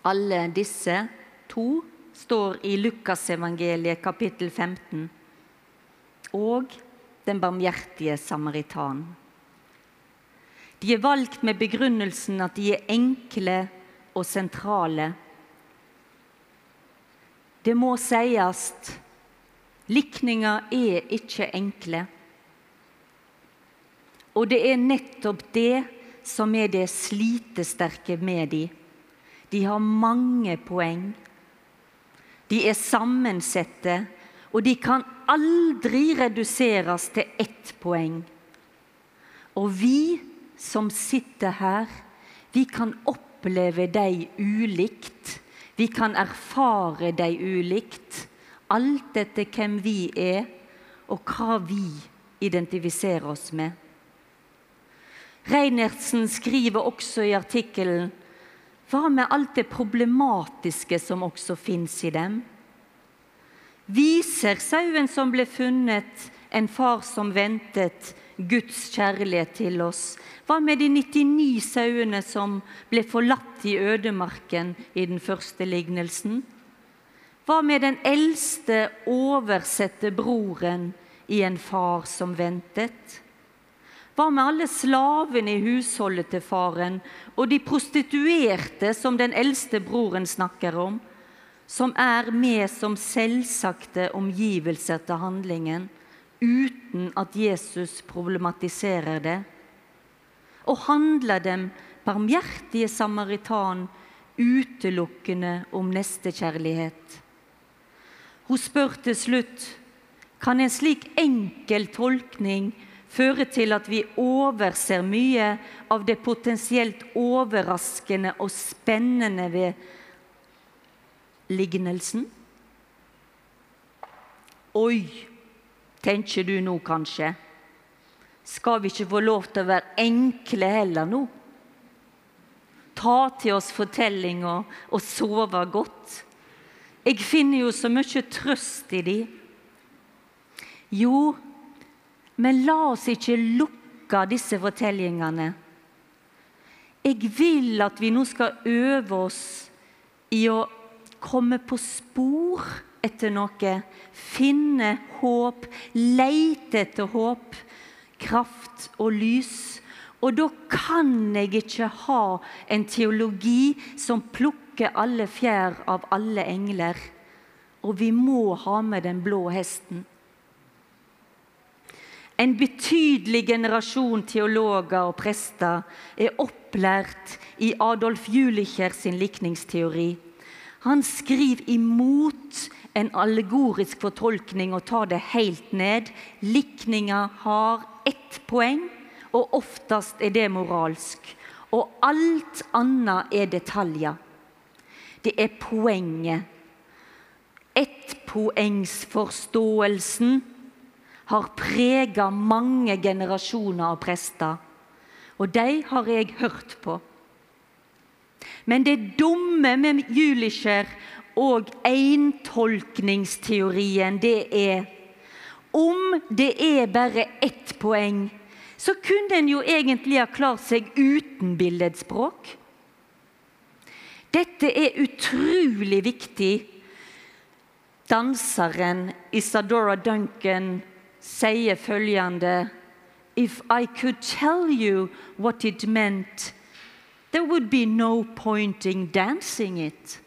Alle 0.07 0.45
disse 0.55 1.09
to 1.49 1.81
står 2.13 2.59
i 2.65 2.75
Lukasevangeliet 2.77 4.01
kapittel 4.03 4.51
15. 4.51 5.09
Og 6.37 6.75
den 7.25 7.41
barmhjertige 7.41 8.17
samaritan. 8.17 9.03
De 10.79 10.93
er 10.93 11.01
valgt 11.03 11.43
med 11.43 11.59
begrunnelsen 11.59 12.39
at 12.41 12.55
de 12.55 12.71
er 12.75 12.85
enkle 12.93 13.57
og 14.15 14.25
sentrale. 14.25 15.11
Det 17.65 17.75
må 17.75 17.95
sies 17.99 18.63
likninger 19.89 20.69
er 20.71 21.13
ikke 21.17 21.49
enkle. 21.57 22.05
Og 24.37 24.47
det 24.47 24.61
er 24.69 24.79
nettopp 24.79 25.41
det 25.53 25.83
som 26.23 26.53
er 26.55 26.69
det 26.71 26.85
slitesterke 26.91 28.19
med 28.21 28.51
de. 28.53 28.63
De 29.49 29.63
har 29.65 29.81
mange 29.81 30.55
poeng. 30.61 31.09
De 32.49 32.63
er 32.65 32.77
sammensette, 32.77 34.01
og 34.49 34.63
de 34.65 34.73
kan 34.81 35.03
aldri 35.29 36.15
reduseres 36.17 37.09
til 37.13 37.27
ett 37.37 37.73
poeng. 37.81 38.23
Og 39.59 39.69
vi 39.77 40.19
som 40.59 40.89
sitter 40.93 41.53
her, 41.59 41.89
vi 42.53 42.65
kan 42.65 42.95
oppleve 43.07 43.85
dem 43.93 44.25
ulikt. 44.39 45.37
Vi 45.77 45.87
kan 45.87 46.17
erfare 46.17 47.13
dem 47.15 47.37
ulikt, 47.39 48.25
alt 48.69 49.17
etter 49.17 49.45
hvem 49.47 49.77
vi 49.85 50.09
er, 50.17 50.47
og 51.09 51.21
hva 51.25 51.57
vi 51.63 51.85
identifiserer 52.45 53.29
oss 53.31 53.51
med. 53.55 53.71
Reinertsen 55.49 56.27
skriver 56.29 56.83
også 56.85 57.23
i 57.25 57.33
artikkelen 57.37 58.11
hva 58.89 59.09
med 59.13 59.29
alt 59.29 59.53
det 59.55 59.67
problematiske 59.69 60.97
som 61.01 61.23
også 61.27 61.55
fins 61.59 61.99
i 62.07 62.11
dem? 62.13 62.39
Viser 63.89 64.57
sauen 64.61 65.09
som 65.09 65.31
ble 65.33 65.45
funnet, 65.49 66.29
en 66.49 66.67
far 66.67 67.03
som 67.05 67.29
ventet, 67.33 68.15
Guds 68.37 68.87
kjærlighet 68.95 69.53
til 69.59 69.81
oss? 69.85 70.15
Hva 70.47 70.57
med 70.63 70.79
de 70.81 70.87
99 70.89 71.61
sauene 71.61 72.23
som 72.25 72.59
ble 72.89 73.03
forlatt 73.05 73.65
i 73.69 73.75
ødemarken 73.77 74.73
i 74.97 75.05
den 75.09 75.21
første 75.21 75.67
lignelsen? 75.67 76.41
Hva 77.45 77.61
med 77.65 77.81
den 77.85 77.97
eldste, 78.05 78.87
oversette 79.09 80.09
broren 80.13 80.91
i 81.29 81.43
en 81.45 81.57
far 81.61 82.09
som 82.09 82.33
ventet? 82.37 83.19
Hva 84.19 84.25
med 84.27 84.43
alle 84.43 84.65
slavene 84.67 85.53
i 85.55 85.61
husholdet 85.63 86.27
til 86.33 86.41
faren 86.43 86.97
og 87.39 87.45
de 87.47 87.55
prostituerte 87.63 88.89
som 88.91 89.15
den 89.15 89.31
eldste 89.31 89.79
broren 89.79 90.25
snakker 90.27 90.75
om, 90.75 90.97
som 91.63 91.93
er 91.95 92.27
med 92.35 92.65
som 92.67 92.97
selvsagte 92.99 94.09
omgivelser 94.19 94.99
til 95.07 95.21
handlingen, 95.21 95.85
uten 96.43 97.13
at 97.15 97.37
Jesus 97.39 98.01
problematiserer 98.09 99.23
det? 99.23 99.37
Og 100.67 100.83
handler 100.89 101.39
dem 101.39 101.65
barmhjertige 102.03 102.91
samaritan 102.91 103.87
utelukkende 104.35 105.61
om 105.71 105.95
nestekjærlighet? 105.95 107.15
Hun 108.51 108.59
spør 108.67 108.99
til 108.99 109.15
slutt 109.15 109.71
kan 110.43 110.59
en 110.59 110.75
slik 110.75 111.07
enkel 111.15 111.87
tolkning 111.95 112.73
fører 113.09 113.49
til 113.49 113.73
at 113.73 113.87
vi 113.89 114.03
overser 114.21 115.01
mye 115.05 115.55
av 115.91 116.05
det 116.05 116.19
potensielt 116.23 117.01
overraskende 117.17 118.35
og 118.37 118.51
spennende 118.53 119.47
ved 119.53 119.73
lignelsen? 121.49 122.27
Oi, 124.77 125.01
tenker 126.05 126.45
du 126.45 126.59
nå 126.61 126.77
kanskje. 126.85 127.33
Skal 128.45 128.79
vi 128.81 128.89
ikke 128.93 129.09
få 129.09 129.21
lov 129.21 129.49
til 129.49 129.65
å 129.65 129.69
være 129.69 129.97
enkle 130.01 130.69
heller 130.71 131.09
nå? 131.09 131.25
Ta 132.99 133.19
til 133.39 133.55
oss 133.55 133.69
fortellinga 133.73 134.55
og 134.91 135.03
sove 135.03 135.61
godt. 135.71 136.23
Jeg 137.05 137.21
finner 137.23 137.63
jo 137.63 137.73
så 137.73 137.89
mye 137.91 138.23
trøst 138.29 138.91
i 138.93 139.01
de. 139.05 139.19
Jo, 140.99 141.31
men 142.39 142.63
la 142.67 142.77
oss 142.93 143.07
ikke 143.11 143.35
lukke 143.59 144.23
disse 144.31 144.59
fortellingene. 144.61 145.51
Jeg 147.03 147.31
vil 147.35 147.81
at 147.83 147.99
vi 147.99 148.11
nå 148.15 148.25
skal 148.27 148.59
øve 148.67 149.23
oss 149.27 149.41
i 150.35 150.45
å 150.51 150.61
komme 151.23 151.59
på 151.59 151.77
spor 151.79 152.63
etter 153.03 153.31
noe. 153.33 153.73
Finne 154.11 154.95
håp, 155.19 155.67
leite 155.95 156.83
etter 156.83 157.07
håp, 157.11 157.55
kraft 158.19 158.89
og 158.97 159.15
lys. 159.15 159.79
Og 160.19 160.35
da 160.35 160.49
kan 160.71 161.31
jeg 161.35 161.61
ikke 161.61 161.87
ha 162.05 162.23
en 162.67 162.83
teologi 162.87 163.75
som 163.99 164.23
plukker 164.35 164.95
alle 164.99 165.27
fjær 165.31 165.79
av 165.87 166.07
alle 166.15 166.43
engler. 166.43 166.99
Og 167.87 167.95
vi 168.01 168.11
må 168.11 168.53
ha 168.59 168.81
med 168.83 169.07
den 169.07 169.23
blå 169.23 169.45
hesten. 169.53 170.03
En 172.39 172.53
betydelig 172.55 173.41
generasjon 173.49 174.21
teologer 174.23 175.09
og 175.09 175.17
prester 175.19 175.81
er 176.15 176.37
opplært 176.39 177.35
i 177.59 177.75
Adolf 177.83 178.29
Julicher 178.31 178.95
sin 178.95 179.19
likningsteori. 179.19 180.15
Han 180.85 181.03
skriver 181.03 181.59
imot 181.67 182.69
en 182.95 183.09
allegorisk 183.11 183.99
fortolkning 184.05 184.71
og 184.73 184.85
tar 184.87 185.05
det 185.11 185.19
helt 185.33 185.73
ned. 185.75 186.07
Likninga 186.39 187.29
har 187.43 187.83
ett 188.07 188.39
poeng, 188.47 188.87
og 189.35 189.53
oftest 189.59 190.15
er 190.23 190.31
det 190.31 190.47
moralsk. 190.51 191.19
Og 191.75 191.91
alt 192.01 192.63
annet 192.73 193.23
er 193.35 193.45
detaljer. 193.51 194.15
Det 195.27 195.33
er 195.35 195.49
poenget. 195.59 196.41
Ettpoengsforståelsen 197.75 200.48
har 201.29 201.51
prega 201.57 202.29
mange 202.33 202.97
generasjoner 203.01 203.85
av 203.91 203.97
prester. 204.01 204.57
Og 205.37 205.49
de 205.53 205.83
har 205.85 206.07
jeg 206.09 206.35
hørt 206.39 206.77
på. 206.81 206.99
Men 208.65 208.83
det 208.83 209.17
dumme 209.19 209.77
med 209.77 210.03
Julischer 210.09 210.85
og 211.39 211.69
eintolkningsteorien, 211.87 214.19
det 214.21 214.47
er 214.55 214.85
Om 215.71 216.21
det 216.33 216.55
er 216.57 216.87
bare 216.89 217.25
ett 217.45 217.79
poeng, 217.79 218.31
så 218.77 218.93
kunne 218.97 219.35
en 219.37 219.49
jo 219.51 219.61
egentlig 219.61 220.17
ha 220.17 220.25
klart 220.25 220.59
seg 220.65 220.83
uten 220.97 221.57
billedspråk. 221.59 222.57
Dette 224.33 224.65
er 224.65 224.97
utrolig 225.03 226.03
viktig. 226.05 226.65
Danseren 228.09 229.11
Isadora 229.31 229.95
Duncan 229.95 230.81
sier 231.19 231.75
følgende 231.75 232.69
If 233.35 233.61
I 233.71 233.85
could 233.85 234.21
tell 234.21 234.67
you 234.67 235.09
what 235.37 235.63
it 235.63 235.87
meant, 235.87 236.53
there 237.31 237.45
would 237.45 237.69
be 237.69 237.85
no 237.85 238.25
point 238.35 238.85
in 238.85 239.07
dancing 239.11 239.79
it. 239.79 240.19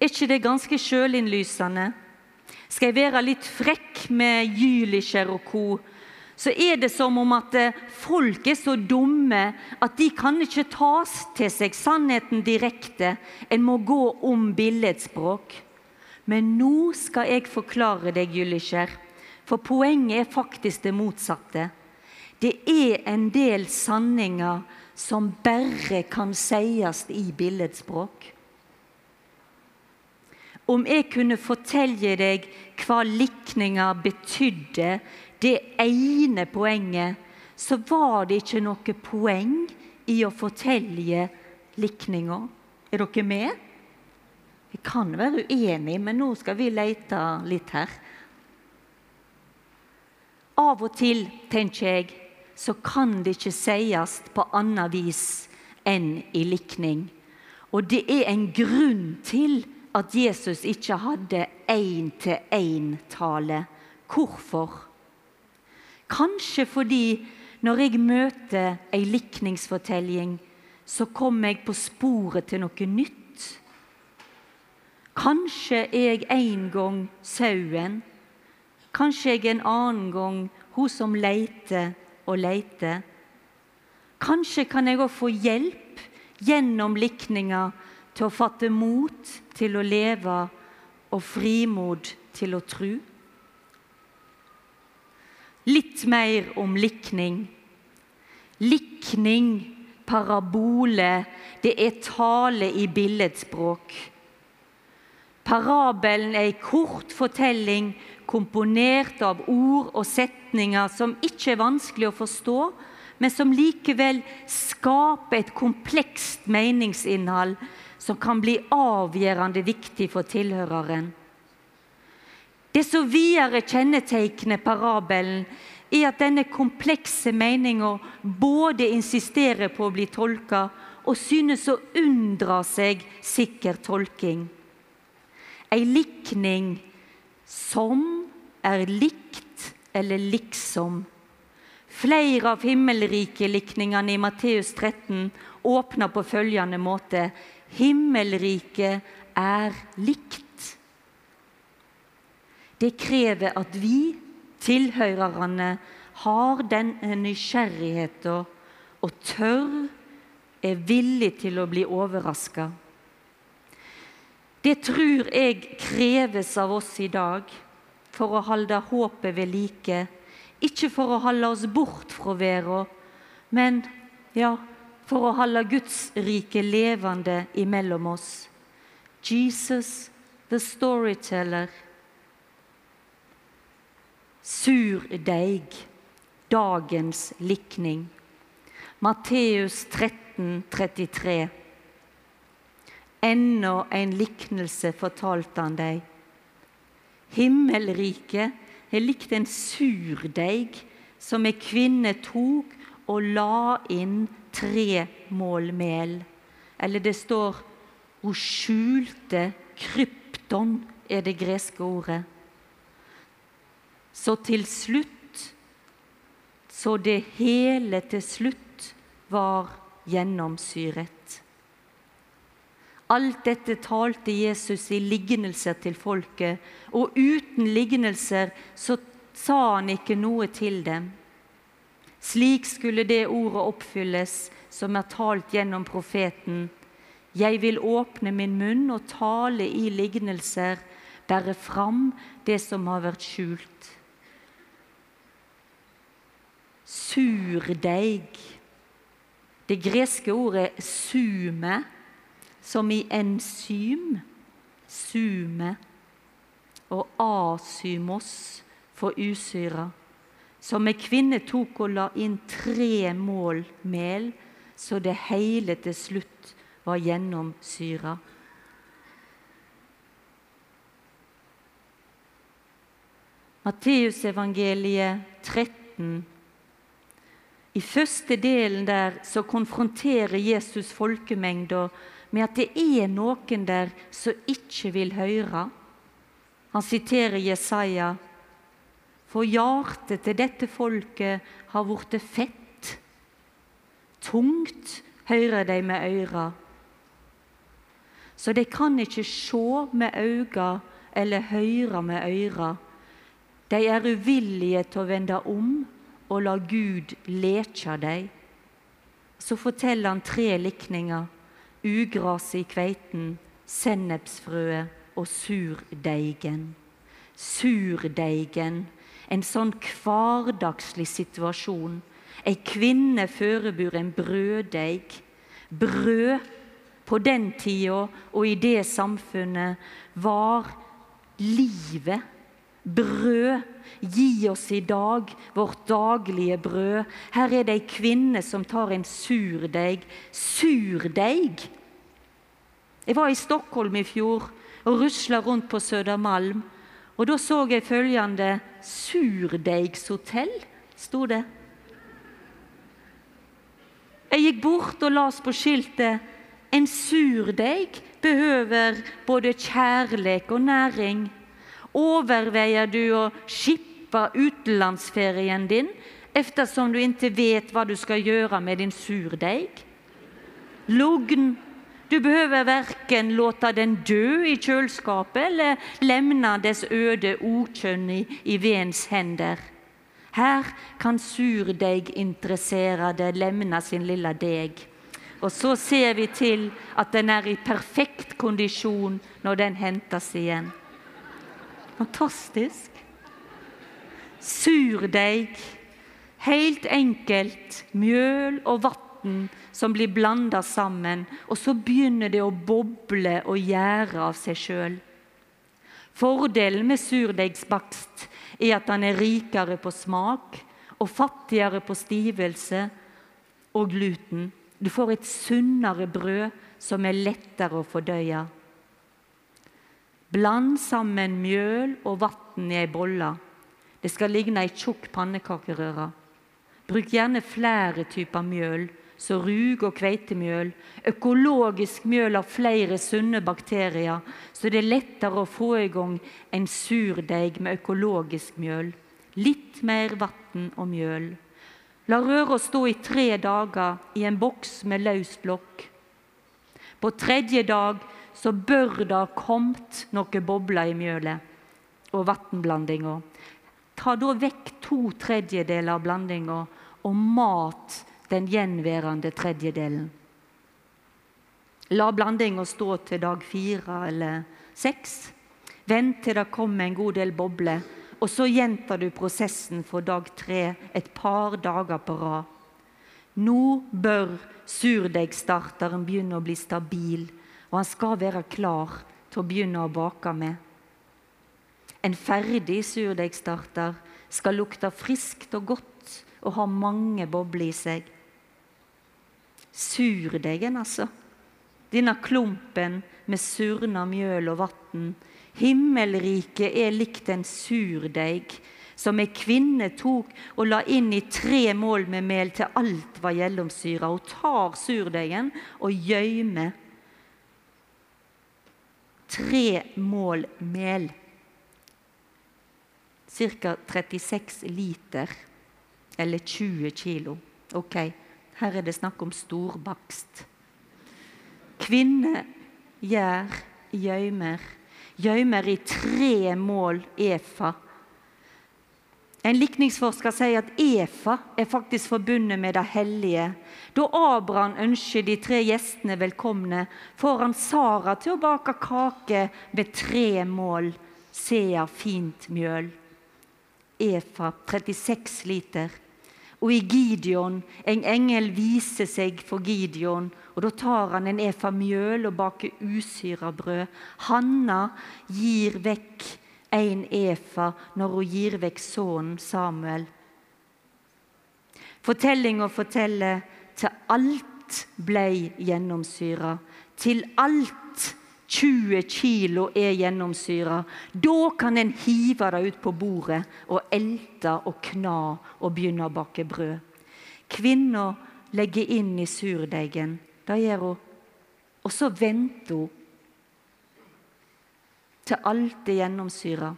Er 0.00 0.06
ikke 0.06 0.28
det 0.28 0.42
ganske 0.42 0.78
sjølinnlysende? 0.78 1.92
Skal 2.68 2.92
jeg 2.92 2.98
være 2.98 3.24
litt 3.24 3.46
frekk 3.46 4.06
med 4.10 4.52
Jülicher 4.54 5.30
og 5.32 5.40
co., 5.48 5.66
så 6.36 6.52
er 6.52 6.76
det 6.76 6.90
som 6.92 7.16
om 7.16 7.30
at 7.32 7.54
eh, 7.56 7.76
folk 7.96 8.46
er 8.46 8.58
så 8.60 8.74
dumme 8.76 9.54
at 9.80 9.94
de 9.96 10.10
kan 10.12 10.36
ikke 10.44 10.66
tas 10.68 11.14
til 11.36 11.48
seg 11.48 11.72
sannheten 11.72 12.42
direkte. 12.44 13.14
En 13.48 13.64
må 13.64 13.78
gå 13.80 14.02
om 14.20 14.50
billedspråk. 14.56 15.56
Men 16.26 16.56
nå 16.58 16.92
skal 16.98 17.30
jeg 17.30 17.46
forklare 17.50 18.12
deg, 18.14 18.34
Jülicher, 18.34 18.90
for 19.46 19.62
poenget 19.62 20.24
er 20.24 20.32
faktisk 20.32 20.82
det 20.86 20.94
motsatte. 20.94 21.68
Det 22.42 22.52
er 22.66 23.04
en 23.08 23.28
del 23.32 23.68
sanninger 23.70 24.64
som 24.96 25.30
bare 25.44 26.02
kan 26.10 26.34
sies 26.34 27.04
i 27.14 27.30
billedspråk. 27.36 28.32
Om 30.66 30.82
jeg 30.88 31.06
kunne 31.12 31.38
fortelle 31.38 32.16
deg 32.18 32.48
hva 32.82 33.04
likninga 33.06 33.92
betydde, 34.02 34.96
det 35.38 35.54
ene 35.78 36.46
poenget, 36.50 37.22
så 37.56 37.78
var 37.88 38.26
det 38.26 38.40
ikke 38.42 38.64
noe 38.64 38.96
poeng 39.04 39.54
i 40.10 40.18
å 40.26 40.32
fortelle 40.34 41.28
likninga. 41.78 42.40
Er 42.90 43.04
dere 43.04 43.24
med? 43.26 43.65
Vi 44.76 44.82
kan 44.84 45.14
være 45.16 45.46
uenig, 45.48 45.96
men 46.04 46.18
nå 46.20 46.34
skal 46.36 46.58
vi 46.58 46.66
lete 46.68 47.16
litt 47.48 47.70
her. 47.72 47.88
Av 50.60 50.82
og 50.84 50.92
til, 50.98 51.22
tenker 51.48 51.86
jeg, 51.86 52.10
så 52.52 52.74
kan 52.84 53.22
det 53.24 53.38
ikke 53.38 53.54
sies 53.56 54.18
på 54.36 54.44
annet 54.52 54.92
vis 54.92 55.22
enn 55.88 56.18
i 56.36 56.44
likning. 56.44 57.06
Og 57.72 57.88
det 57.88 58.02
er 58.04 58.28
en 58.28 58.50
grunn 58.52 59.16
til 59.24 59.62
at 59.96 60.12
Jesus 60.12 60.66
ikke 60.68 61.00
hadde 61.00 61.46
én-til-én-tale. 61.72 63.64
Hvorfor? 64.12 64.76
Kanskje 66.12 66.68
fordi 66.68 67.04
når 67.64 67.86
jeg 67.86 68.00
møter 68.00 68.76
ei 68.92 69.06
likningsfortelling, 69.08 70.36
så 70.84 71.08
kommer 71.08 71.54
jeg 71.54 71.64
på 71.64 71.72
sporet 71.72 72.52
til 72.52 72.60
noe 72.60 72.92
nytt. 72.92 73.22
Kanskje 75.16 75.86
jeg 75.92 76.26
en 76.30 76.68
gang 76.70 76.98
sauen. 77.24 78.02
Kanskje 78.92 79.36
jeg 79.36 79.46
en 79.50 79.62
annen 79.64 80.10
gang 80.12 80.38
hun 80.76 80.88
som 80.92 81.14
leiter 81.16 81.94
og 82.26 82.38
leiter. 82.38 83.00
Kanskje 84.20 84.66
kan 84.68 84.88
jeg 84.88 85.00
òg 85.00 85.12
få 85.12 85.30
hjelp 85.32 86.00
gjennom 86.44 86.96
likninga 87.00 87.70
til 88.16 88.28
å 88.28 88.32
fatte 88.32 88.68
mot 88.72 89.32
til 89.56 89.76
å 89.76 89.84
leve 89.84 90.36
og 91.12 91.22
frimod 91.24 92.12
til 92.36 92.56
å 92.56 92.60
tru. 92.64 92.96
Litt 95.66 96.04
mer 96.06 96.52
om 96.60 96.76
likning. 96.78 97.46
Likning, 98.62 99.48
parabole, 100.06 101.24
det 101.62 101.74
er 101.82 101.96
tale 102.04 102.68
i 102.72 102.86
billedspråk. 102.88 103.96
Parabelen 105.46 106.34
er 106.34 106.48
ei 106.48 106.56
kort 106.58 107.12
fortelling 107.14 107.92
komponert 108.26 109.20
av 109.22 109.44
ord 109.46 109.92
og 109.94 110.06
setninger 110.08 110.90
som 110.90 111.14
ikke 111.22 111.52
er 111.52 111.60
vanskelig 111.60 112.08
å 112.08 112.16
forstå, 112.18 112.60
men 113.22 113.32
som 113.32 113.52
likevel 113.54 114.18
skaper 114.50 115.38
et 115.38 115.52
komplekst 115.56 116.48
meningsinnhold 116.50 117.54
som 118.02 118.18
kan 118.20 118.42
bli 118.42 118.58
avgjørende 118.74 119.62
viktig 119.66 120.10
for 120.12 120.26
tilhøreren. 120.26 121.08
Det 122.74 122.82
som 122.84 123.06
videre 123.08 123.62
kjennetegner 123.64 124.60
parabelen, 124.60 125.46
er 125.86 126.08
at 126.10 126.18
denne 126.18 126.42
komplekse 126.50 127.30
meninga 127.32 127.94
både 128.20 128.90
insisterer 128.90 129.70
på 129.72 129.86
å 129.86 129.94
bli 129.94 130.08
tolka 130.10 130.66
og 131.06 131.16
synes 131.16 131.68
å 131.70 131.78
unndra 131.96 132.58
seg 132.66 133.06
sikker 133.22 133.78
tolking. 133.86 134.42
Ei 135.74 135.84
likning 135.84 136.76
som 137.46 138.02
er 138.66 138.86
likt 138.86 139.72
eller 139.96 140.18
liksom. 140.18 141.04
Flere 141.96 142.52
av 142.52 142.64
himmelrikelikningene 142.66 144.12
i 144.12 144.20
Matteus 144.20 144.74
13 144.74 145.30
åpner 145.66 146.12
på 146.12 146.22
følgende 146.26 146.78
måte 146.78 147.30
Himmelriket 147.76 149.02
er 149.36 149.74
likt. 149.98 150.76
Det 152.78 152.92
krever 153.00 153.56
at 153.56 153.74
vi, 153.80 154.14
tilhørerne, 154.60 155.70
har 156.22 156.62
den 156.70 156.94
nysgjerrigheten 157.20 158.46
og 159.04 159.18
tør, 159.24 159.86
er 160.64 160.80
villig 160.88 161.34
til 161.42 161.60
å 161.60 161.66
bli 161.68 161.84
overraska. 161.84 162.70
Det 164.66 164.80
tror 164.82 165.28
jeg 165.30 165.76
kreves 165.78 166.56
av 166.58 166.72
oss 166.74 166.88
i 166.98 167.06
dag 167.06 167.46
for 168.10 168.34
å 168.34 168.40
holde 168.48 168.80
håpet 168.88 169.36
ved 169.36 169.52
like. 169.52 169.98
Ikke 170.58 170.88
for 170.90 171.12
å 171.14 171.20
holde 171.22 171.50
oss 171.54 171.62
bort 171.70 172.10
fra 172.10 172.34
verden, 172.34 172.88
men 173.54 173.84
ja, 174.34 174.56
for 175.06 175.28
å 175.28 175.36
holde 175.38 175.62
Guds 175.70 176.08
rike 176.18 176.64
levende 176.66 177.44
imellom 177.54 178.08
oss. 178.10 178.48
Jesus, 179.22 180.10
the 180.50 180.58
storyteller, 180.58 181.70
Sur 184.46 185.02
deig, 185.10 185.74
dagens 186.50 187.32
likning. 187.42 188.04
Matteus 189.02 189.80
13, 189.90 190.62
33. 190.70 191.65
Ennå 193.26 193.86
en 193.90 194.12
liknelse 194.18 194.92
fortalte 194.94 195.62
han 195.64 195.78
deg. 195.78 196.02
Himmelriket 197.34 198.94
er 198.94 199.02
likt 199.02 199.32
en 199.34 199.46
surdeig 199.50 200.78
som 201.18 201.46
ei 201.48 201.56
kvinne 201.58 202.14
tok 202.22 202.74
og 203.10 203.24
la 203.36 203.78
inn 203.92 204.26
tre 204.54 205.06
mål 205.34 205.72
mel. 205.74 206.18
Eller 206.78 207.02
det 207.02 207.16
står 207.16 207.58
hun 208.22 208.34
skjulte 208.34 209.50
krypton, 209.78 210.80
er 211.06 211.22
det 211.22 211.36
greske 211.38 211.82
ordet. 211.84 212.22
Så 214.12 214.34
til 214.42 214.64
slutt 214.66 215.12
Så 216.76 216.96
det 217.00 217.22
hele 217.38 218.02
til 218.04 218.20
slutt 218.20 218.88
var 219.32 219.70
gjennomsyret. 220.04 221.15
Alt 223.12 223.44
dette 223.46 223.76
talte 223.78 224.32
Jesus 224.34 224.88
i 224.90 224.98
lignelser 224.98 225.76
til 225.82 225.94
folket, 225.94 226.58
og 226.90 227.14
uten 227.14 227.68
lignelser 227.70 228.50
så 228.74 228.96
sa 229.36 229.58
han 229.76 229.92
ikke 229.94 230.16
noe 230.18 230.48
til 230.50 230.80
dem. 230.86 231.12
Slik 232.20 232.66
skulle 232.66 233.04
det 233.06 233.28
ordet 233.28 233.62
oppfylles 233.62 234.34
som 234.72 234.96
er 234.98 235.06
talt 235.12 235.52
gjennom 235.54 235.84
profeten. 235.86 236.66
Jeg 237.36 237.60
vil 237.62 237.78
åpne 237.78 238.32
min 238.34 238.56
munn 238.58 238.88
og 238.90 239.06
tale 239.12 239.68
i 239.68 239.86
lignelser, 239.92 240.80
bære 241.28 241.54
fram 241.54 242.10
det 242.46 242.58
som 242.62 242.86
har 242.90 243.04
vært 243.06 243.22
skjult 243.22 243.92
surdeig. 246.86 248.38
Det 249.68 249.82
greske 249.82 250.32
ordet 250.32 250.70
'sume', 250.78 251.84
som 252.66 252.90
i 252.90 253.04
enzym, 253.14 254.18
sume, 254.90 255.76
og 256.90 257.06
asymos 257.22 258.30
for 258.94 259.14
usyra. 259.18 259.86
Som 260.60 260.90
ei 260.90 260.96
kvinne 260.98 261.44
tok 261.46 261.78
og 261.84 261.94
la 261.94 262.08
inn 262.18 262.40
tre 262.50 263.12
mål 263.14 263.62
mel, 263.86 264.32
så 264.76 264.98
det 264.98 265.14
hele 265.28 265.78
til 265.78 265.94
slutt 265.94 266.54
var 266.86 266.98
gjennomsyra. 267.02 268.16
Matteusevangeliet 273.66 275.42
13 275.42 276.24
i 277.76 277.80
første 277.82 278.36
delen 278.40 278.86
der 278.88 279.18
så 279.26 279.42
konfronterer 279.44 280.38
Jesus 280.38 280.92
folkemengda 280.96 281.88
med 282.36 282.44
at 282.44 282.58
det 282.58 282.68
er 282.76 283.08
noen 283.08 283.64
der 283.64 283.92
som 284.12 284.36
ikke 284.44 284.92
vil 284.92 285.14
høre. 285.16 285.66
Han 286.74 286.84
siterer 286.84 287.40
Jesaja. 287.40 288.12
For 289.32 289.48
hjertet 289.48 290.22
til 290.26 290.36
dette 290.36 290.68
folket 290.68 291.44
har 291.72 291.86
blitt 291.88 292.20
fett. 292.20 292.92
Tungt 294.20 295.00
hører 295.30 295.64
de 295.64 295.80
med 295.82 296.04
øra. 296.20 296.50
Så 298.36 298.52
de 298.52 298.66
kan 298.68 298.98
ikke 299.00 299.24
se 299.24 299.86
med 299.96 300.12
øynene 300.12 300.80
eller 301.16 301.48
høre 301.48 302.02
med 302.02 302.28
øyra. 302.28 302.74
De 303.70 303.86
er 303.88 304.04
uvillige 304.04 304.82
til 304.84 305.00
å 305.02 305.08
vende 305.08 305.38
om 305.48 305.70
og 306.28 306.42
la 306.42 306.56
Gud 306.60 307.14
leke 307.30 307.96
dem. 308.02 308.28
Så 309.38 309.56
forteller 309.56 310.10
han 310.10 310.20
tre 310.20 310.56
likninger. 310.58 311.24
Ugraset 311.86 312.64
i 312.64 312.66
kveiten, 312.66 313.36
sennepsfrøet 313.66 314.90
og 315.16 315.28
surdeigen. 315.30 316.74
Surdeigen, 317.36 318.86
en 319.30 319.42
sånn 319.46 319.72
hverdagslig 319.78 321.06
situasjon. 321.10 322.00
Ei 322.46 322.56
kvinne 322.66 323.26
forebur 323.30 323.96
en 323.98 324.10
brøddeig. 324.16 325.20
Brød 325.70 326.42
på 327.06 327.18
den 327.22 327.52
tida 327.58 328.06
og 328.32 328.42
i 328.46 328.54
det 328.58 328.86
samfunnet 328.86 329.76
var 330.14 330.72
livet. 331.38 332.22
Brød. 332.82 333.62
Gi 334.02 334.48
oss 334.50 334.66
i 334.74 334.80
dag 334.82 335.30
vårt 335.54 335.86
daglige 335.88 336.58
brød. 336.58 337.04
Her 337.32 337.54
er 337.54 337.66
det 337.66 337.74
ei 337.78 337.84
kvinne 337.88 338.42
som 338.42 338.64
tar 338.66 338.90
en 338.94 339.06
surdeig. 339.06 340.02
Surdeig! 340.34 341.68
Jeg 343.06 343.16
var 343.16 343.30
i 343.30 343.38
Stockholm 343.38 343.94
i 343.96 344.02
fjor 344.02 344.48
og 344.84 345.00
rusla 345.00 345.38
rundt 345.38 345.68
på 345.70 345.78
Södermalm. 345.78 346.62
Og 347.16 347.26
da 347.26 347.36
så 347.38 347.66
jeg 347.70 347.82
følgende 347.82 348.60
'Surdeigshotell', 348.82 350.64
sto 350.96 351.26
det. 351.26 351.44
Jeg 354.30 354.40
gikk 354.40 354.62
bort 354.62 355.02
og 355.02 355.12
las 355.12 355.40
på 355.40 355.52
skiltet 355.52 356.20
'En 356.72 356.86
surdeig 356.86 358.02
behøver 358.22 358.94
både 359.26 359.52
kjærlek 359.52 360.50
og 360.50 360.60
næring'. 360.60 361.30
Overveier 361.94 362.86
du 362.86 363.14
å 363.14 363.30
skippe 363.46 364.30
utenlandsferien 364.34 365.66
din 365.66 365.88
eftersom 366.34 366.92
du 366.92 366.98
ikke 366.98 367.30
vet 367.36 367.72
hva 367.72 367.86
du 367.88 367.96
skal 367.96 368.20
gjøre 368.20 368.60
med 368.60 368.78
din 368.78 368.90
surdeig? 368.90 369.70
Lugn. 370.88 371.56
Du 372.10 372.20
behøver 372.22 372.64
verken 372.64 373.32
låte 373.34 373.72
den 373.74 373.96
dø 374.06 374.44
i 374.46 374.56
kjøleskapet 374.62 375.46
eller 375.48 375.76
lemne 376.06 376.52
dess 376.62 376.84
øde 376.90 377.36
okjønn 377.42 378.10
i 378.10 378.58
vedens 378.62 379.06
hender. 379.10 379.56
Her 380.36 380.64
kan 381.00 381.18
surdeiginteresserte 381.18 383.32
lemne 383.34 383.80
sin 383.82 384.06
lille 384.06 384.32
deg. 384.38 384.70
Og 385.40 385.52
så 385.52 385.76
ser 385.76 386.14
vi 386.14 386.26
til 386.30 386.70
at 386.96 387.12
den 387.12 387.30
er 387.30 387.46
i 387.48 387.56
perfekt 387.64 388.38
kondisjon 388.38 389.20
når 389.42 389.54
den 389.62 389.76
hentes 389.76 390.34
igjen. 390.38 390.72
Fantastisk. 391.98 392.90
Surdeig. 394.40 395.56
Helt 396.46 396.86
enkelt 396.86 397.84
mjøl 397.96 398.60
og 398.64 398.82
vann 398.84 399.05
som 399.72 399.94
blir 399.94 400.12
blanda 400.12 400.62
sammen, 400.64 401.24
og 401.48 401.58
så 401.60 401.74
begynner 401.74 402.32
det 402.32 402.42
å 402.44 402.50
boble 402.50 403.40
og 403.44 403.60
gjære 403.60 404.22
av 404.28 404.36
seg 404.38 404.58
sjøl. 404.60 404.98
Fordelen 406.16 406.86
med 406.88 407.00
surdeigsbakst 407.00 408.26
er 408.56 408.78
at 408.78 408.86
den 408.88 409.04
er 409.04 409.18
rikere 409.20 409.76
på 409.80 409.92
smak 409.92 410.56
og 410.96 411.10
fattigere 411.12 411.82
på 411.84 411.96
stivelse 411.96 412.86
og 413.76 413.90
gluten. 413.92 414.48
Du 414.80 414.88
får 414.92 415.16
et 415.16 415.28
sunnere 415.28 416.08
brød 416.08 416.54
som 416.80 417.04
er 417.04 417.16
lettere 417.16 417.80
å 417.80 417.86
fordøye. 417.86 418.44
Bland 420.32 420.76
sammen 420.82 421.36
mjøl 421.40 421.98
og 422.08 422.20
vann 422.24 422.72
i 422.72 422.80
ei 422.80 422.88
bolle. 422.90 423.34
Det 424.00 424.10
skal 424.12 424.32
ligne 424.32 424.64
ei 424.64 424.72
tjukk 424.72 425.08
pannekakerøre. 425.14 426.10
Bruk 426.86 427.12
gjerne 427.12 427.42
flere 427.42 428.04
typer 428.10 428.44
mjøl, 428.46 428.86
så 429.18 429.38
rug 429.40 429.82
og 429.86 429.94
kveitemjøl. 429.96 430.72
Økologisk 431.08 432.04
mjøl 432.08 432.38
har 432.38 432.46
flere 432.48 432.98
sunne 433.00 433.40
bakterier, 433.44 434.20
så 434.52 434.70
det 434.70 434.82
er 434.82 434.90
lettere 434.90 435.42
å 435.42 435.48
få 435.48 435.72
i 435.80 435.88
gang 435.92 436.18
en 436.54 436.68
surdeig 436.70 437.60
med 437.60 437.80
økologisk 437.80 438.60
mjøl. 438.60 438.92
Litt 439.36 439.82
mer 439.84 440.16
vann 440.20 440.70
og 440.76 440.88
mjøl. 440.92 441.32
La 442.06 442.20
røra 442.22 442.58
stå 442.62 442.84
i 442.86 442.96
tre 443.02 443.32
dager 443.42 443.98
i 444.14 444.24
en 444.28 444.38
boks 444.38 444.84
med 444.86 445.02
løst 445.02 445.46
lokk. 445.48 445.88
På 447.00 447.10
tredje 447.18 447.64
dag 447.66 447.98
så 448.36 448.52
bør 448.52 449.02
det 449.02 449.16
ha 449.16 449.26
kommet 449.34 450.06
noen 450.14 450.44
bobler 450.46 450.92
i 450.92 450.96
mjølet 450.96 452.14
og 452.14 452.28
vannblandinga. 452.28 453.16
Ta 453.96 454.14
da 454.20 454.34
vekk 454.36 454.74
to 454.84 454.98
tredjedeler 455.18 455.96
av 455.96 456.04
blandinga 456.04 456.60
og 457.06 457.14
mat 457.16 458.02
den 458.30 458.48
gjenværende 458.50 459.30
tredjedelen. 459.30 460.10
La 461.94 462.10
blandinga 462.10 462.64
stå 462.66 462.96
til 463.06 463.22
dag 463.22 463.42
fire 463.46 464.00
eller 464.08 464.42
seks. 464.74 465.30
Vent 465.86 466.24
til 466.24 466.34
det 466.34 466.48
kommer 466.50 466.86
en 466.88 466.98
god 466.98 467.14
del 467.20 467.30
bobler, 467.32 467.84
og 468.18 468.30
så 468.30 468.48
gjentar 468.50 468.98
du 468.98 469.10
prosessen 469.14 469.84
for 469.86 470.02
dag 470.02 470.26
tre 470.34 470.74
et 470.94 471.12
par 471.14 471.54
dager 471.62 472.02
på 472.02 472.16
rad. 472.18 472.52
Nå 473.36 473.82
bør 473.92 474.38
surdeigstarteren 474.66 476.06
begynne 476.08 476.40
å 476.40 476.42
bli 476.42 476.56
stabil 476.58 477.28
og 477.70 477.80
han 477.80 477.88
skal 477.88 478.18
være 478.20 478.44
klar 478.48 479.00
til 479.30 479.42
å 479.42 479.46
begynne 479.46 479.82
å 479.82 479.92
bake 479.92 480.32
med. 480.36 480.54
En 482.00 482.14
ferdig 482.14 482.82
surdeigstarter 482.86 483.96
skal 484.32 484.56
lukte 484.56 484.88
friskt 484.94 485.54
og 485.58 485.72
godt 485.74 486.12
og 486.46 486.54
ha 486.56 486.66
mange 486.70 487.26
bobler 487.28 487.68
i 487.68 487.74
seg. 487.74 488.06
Surdeigen, 489.76 490.78
altså. 490.80 491.08
Denne 491.92 492.16
klumpen 492.24 493.02
med 493.28 493.40
surna 493.40 494.06
mjøl 494.08 494.48
og 494.54 494.62
vann. 494.64 495.10
Himmelriket 495.56 496.72
er 496.76 496.94
likt 496.94 497.28
en 497.32 497.44
surdeig 497.46 498.56
som 498.96 499.20
ei 499.20 499.28
kvinne 499.28 499.90
tok 499.96 500.32
og 500.56 500.68
la 500.68 500.80
inn 500.88 501.10
i 501.12 501.22
tre 501.28 501.74
mål 501.76 502.08
med 502.12 502.24
mel 502.24 502.52
til 502.56 502.72
alt 502.80 503.20
var 503.20 503.36
gjennomsyra. 503.36 504.08
Hun 504.08 504.24
tar 504.28 504.76
surdeigen 504.80 505.52
og 505.84 505.92
gjøymer 505.92 506.72
tre 509.36 509.82
mål 510.00 510.46
mel. 510.72 511.10
Ca. 513.36 513.74
36 513.84 514.70
liter, 514.72 515.28
eller 516.16 516.38
20 516.38 516.90
kilo. 516.96 517.36
Ok, 517.76 517.96
her 518.60 518.78
er 518.78 518.86
det 518.86 518.96
snakk 518.96 519.20
om 519.22 519.32
storbakst. 519.34 520.44
Kvinne 521.82 522.44
gjør 523.04 523.50
gjøymer. 523.92 524.62
Gjøymer 525.16 525.68
i 525.72 525.76
tre 525.84 526.54
mål 526.60 527.02
efa 527.20 527.74
en 529.46 529.58
likningsforsker 529.60 530.34
sier 530.34 530.58
at 530.58 530.80
Efa 530.82 531.36
er 531.54 531.68
faktisk 531.70 532.10
forbundet 532.10 532.58
med 532.58 532.74
det 532.74 532.82
hellige. 532.96 533.44
Da 533.94 534.06
Abraham 534.18 534.74
ønsker 534.88 535.22
de 535.22 535.36
tre 535.38 535.60
gjestene 535.62 536.16
velkomne, 536.18 536.86
får 537.20 537.44
han 537.44 537.54
Sara 537.54 538.16
til 538.18 538.34
å 538.34 538.40
bake 538.42 538.74
kake 538.82 539.44
med 539.76 539.92
tre 539.94 540.42
mål 540.50 540.90
sea 541.30 541.84
fint 541.86 542.48
mjøl. 542.50 542.90
Efa 544.02 544.50
36 544.66 545.44
liter. 545.46 545.94
Og 546.64 546.72
i 546.72 546.80
Gideon, 546.88 547.60
en 547.84 548.04
engel 548.08 548.48
viser 548.56 549.08
seg 549.10 549.42
for 549.44 549.60
Gideon, 549.64 550.30
og 550.56 550.62
da 550.64 550.70
tar 550.72 551.12
han 551.12 551.28
en 551.28 551.40
efa 551.44 551.70
mjøl 551.74 552.30
og 552.30 552.36
baker 552.38 552.78
usyra 552.80 553.52
brød. 553.52 553.84
Hanna 554.30 554.80
gir 555.28 555.76
vekk 555.84 556.24
en 556.76 557.04
efa 557.12 557.70
når 558.00 558.14
hun 558.14 558.30
gir 558.32 558.56
vekk 558.62 558.80
sønnen 558.80 559.36
Samuel. 559.38 560.06
Fortellinga 562.06 562.70
forteller 562.72 563.42
til 563.76 563.92
alt 564.14 564.86
blei 564.96 565.50
gjennomsyra. 565.58 566.56
Til 566.96 567.22
alt 567.36 568.14
20 568.46 569.02
kilo 569.10 569.68
er 569.74 569.94
gjennomsyra. 569.98 570.82
Da 571.12 571.50
kan 571.58 571.78
en 571.78 571.92
hive 572.04 572.50
det 572.54 572.62
ut 572.68 572.78
på 572.82 572.92
bordet 572.92 573.42
og 573.68 573.90
elte 573.92 574.54
og 574.66 574.78
kna 574.82 575.16
og 575.60 575.74
begynne 575.74 576.06
å 576.06 576.14
bake 576.14 576.46
brød. 576.46 576.78
Kvinna 577.50 578.06
legger 578.56 578.94
inn 578.98 579.16
i 579.18 579.26
surdeigen. 579.26 580.18
Det 580.46 580.60
gjør 580.62 580.84
hun. 580.84 581.02
Og 581.86 581.92
så 581.94 582.10
venter 582.10 582.74
hun 582.74 582.90
til 585.26 585.42
alt 585.42 585.88
er 585.90 586.00
gjennomsyra. 586.00 586.68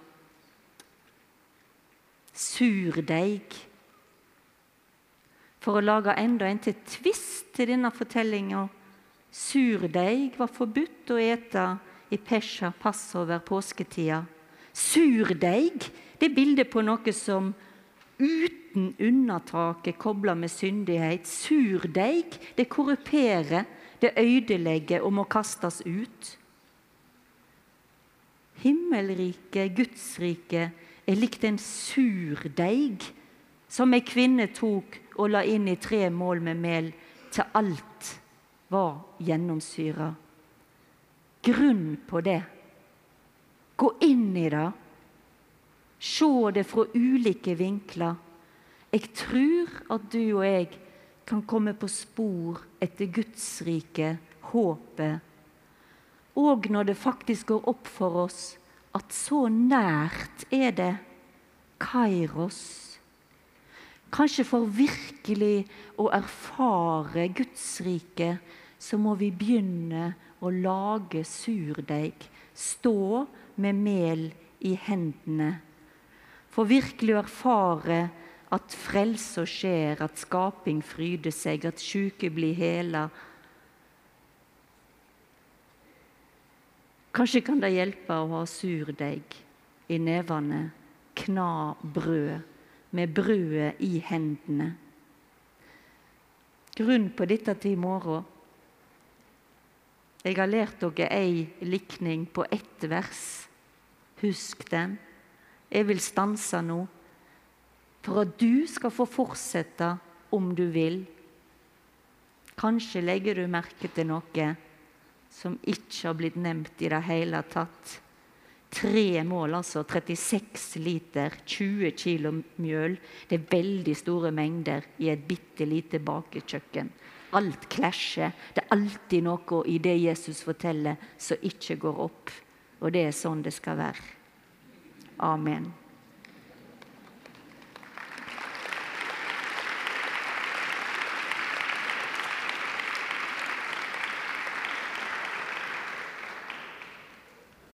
Surdeig. 2.32 3.56
For 5.60 5.76
å 5.76 5.84
lage 5.84 6.14
enda 6.16 6.48
en 6.48 6.60
til 6.64 6.76
tvist 6.88 7.50
til 7.56 7.74
denne 7.74 7.90
fortellinga, 7.92 8.62
Surdeig 9.30 10.38
var 10.38 10.48
forbudt 10.52 11.12
å 11.12 11.18
ete 11.20 11.64
i 12.10 12.16
pesha, 12.16 12.72
passover, 12.80 13.40
påsketida. 13.44 14.22
Surdeig 14.72 15.88
det 16.18 16.30
er 16.30 16.34
bildet 16.34 16.70
på 16.72 16.82
noe 16.82 17.12
som 17.14 17.52
uten 18.18 18.92
unntak 18.98 19.86
er 19.86 19.98
kobla 20.00 20.34
med 20.34 20.50
syndighet. 20.50 21.28
Surdeig 21.28 22.38
det 22.56 22.68
korruperer, 22.72 23.68
det 24.00 24.14
ødelegger 24.18 25.04
og 25.04 25.14
må 25.18 25.24
kastes 25.30 25.82
ut. 25.86 26.34
Himmelriket, 28.62 29.74
Gudsriket, 29.76 30.86
er 31.08 31.16
likt 31.16 31.44
en 31.46 31.58
surdeig 31.62 33.04
som 33.70 33.94
ei 33.94 34.02
kvinne 34.04 34.48
tok 34.54 34.98
og 35.16 35.30
la 35.32 35.44
inn 35.46 35.68
i 35.70 35.78
tre 35.80 36.08
mål 36.10 36.42
med 36.44 36.58
mel, 36.60 36.90
til 37.32 37.44
alt 37.56 38.10
var 38.68 38.98
gjennomsyra. 39.18 40.14
Grunn 41.42 41.96
på 42.06 42.20
det. 42.20 42.42
Gå 43.76 43.92
inn 44.00 44.36
i 44.36 44.48
det. 44.50 44.70
Se 45.98 46.50
det 46.54 46.64
fra 46.66 46.84
ulike 46.94 47.54
vinkler. 47.58 48.16
Jeg 48.90 49.10
tror 49.16 49.72
at 49.94 50.06
du 50.12 50.22
og 50.38 50.44
jeg 50.46 50.68
kan 51.28 51.42
komme 51.44 51.74
på 51.76 51.88
spor 51.92 52.62
etter 52.80 53.10
Guds 53.12 53.46
rike, 53.66 54.16
håpet. 54.50 55.20
Og 56.38 56.70
når 56.70 56.90
det 56.90 56.96
faktisk 56.96 57.52
går 57.52 57.68
opp 57.68 57.90
for 57.90 58.24
oss 58.24 58.42
at 58.96 59.12
så 59.12 59.46
nært 59.52 60.46
er 60.54 60.72
det 60.72 60.92
Kairos. 61.82 62.87
Kanskje 64.14 64.44
for 64.48 64.64
virkelig 64.72 65.66
å 66.00 66.08
erfare 66.16 67.26
Guds 67.36 67.66
rike, 67.84 68.38
så 68.80 68.96
må 69.00 69.14
vi 69.20 69.28
begynne 69.34 70.14
å 70.40 70.52
lage 70.54 71.24
surdeig. 71.28 72.28
Stå 72.54 73.26
med 73.60 73.76
mel 73.76 74.28
i 74.64 74.72
hendene. 74.88 75.58
For 76.48 76.68
virkelig 76.68 77.14
å 77.14 77.20
erfare 77.20 78.00
at 78.54 78.72
frelse 78.72 79.44
skjer, 79.44 80.00
at 80.00 80.18
skaping 80.18 80.80
fryder 80.80 81.34
seg, 81.34 81.68
at 81.68 81.82
sjuke 81.82 82.30
blir 82.32 82.56
hela. 82.56 83.08
Kanskje 87.12 87.44
kan 87.44 87.60
det 87.60 87.74
hjelpe 87.74 88.16
å 88.16 88.30
ha 88.38 88.44
surdeig 88.48 89.36
i 89.92 89.98
nevene, 90.00 90.70
kna 91.18 91.74
brød 91.82 92.56
med 92.90 93.14
brødet 93.14 93.80
i 93.84 93.98
hendene. 94.04 94.72
Grunn 96.78 97.08
på 97.10 97.26
dette 97.28 97.54
til 97.58 97.74
i 97.74 97.80
morgen. 97.80 98.24
Jeg 100.24 100.36
har 100.38 100.50
lært 100.50 100.80
dere 100.82 101.08
ei 101.14 101.46
likning 101.64 102.26
på 102.30 102.44
ett 102.50 102.84
vers. 102.90 103.48
Husk 104.22 104.64
den. 104.70 104.96
Jeg 105.70 105.86
vil 105.88 106.00
stanse 106.00 106.60
nå, 106.64 106.80
for 108.02 108.22
at 108.24 108.34
du 108.40 108.66
skal 108.66 108.94
få 108.94 109.04
fortsette 109.10 109.92
om 110.34 110.54
du 110.56 110.64
vil. 110.72 111.02
Kanskje 112.58 113.04
legger 113.04 113.38
du 113.38 113.46
merke 113.50 113.90
til 113.94 114.08
noe 114.08 114.48
som 115.30 115.58
ikke 115.62 116.08
har 116.08 116.16
blitt 116.18 116.38
nevnt 116.40 116.82
i 116.82 116.90
det 116.90 117.02
hele 117.06 117.42
tatt. 117.52 117.98
Tre 118.68 119.24
mål, 119.24 119.54
altså 119.62 119.82
36 119.88 120.82
liter, 120.84 121.32
20 121.46 121.92
kilo 121.96 122.34
mjøl. 122.60 122.98
Det 123.28 123.38
er 123.38 123.46
veldig 123.50 123.94
store 123.96 124.32
mengder 124.34 124.84
i 125.00 125.08
et 125.08 125.24
bitte 125.28 125.64
lite 125.64 126.02
bakekjøkken. 126.04 126.90
Alt 127.38 127.68
klasjer. 127.72 128.36
Det 128.54 128.64
er 128.64 128.76
alltid 128.76 129.24
noe 129.24 129.62
i 129.68 129.78
det 129.80 129.96
Jesus 129.96 130.44
forteller 130.44 131.00
som 131.16 131.40
ikke 131.42 131.78
går 131.80 132.04
opp. 132.08 132.32
Og 132.84 132.92
det 132.92 133.08
er 133.08 133.16
sånn 133.16 133.42
det 133.42 133.56
skal 133.56 133.80
være. 133.80 134.08
Amen. 135.24 135.72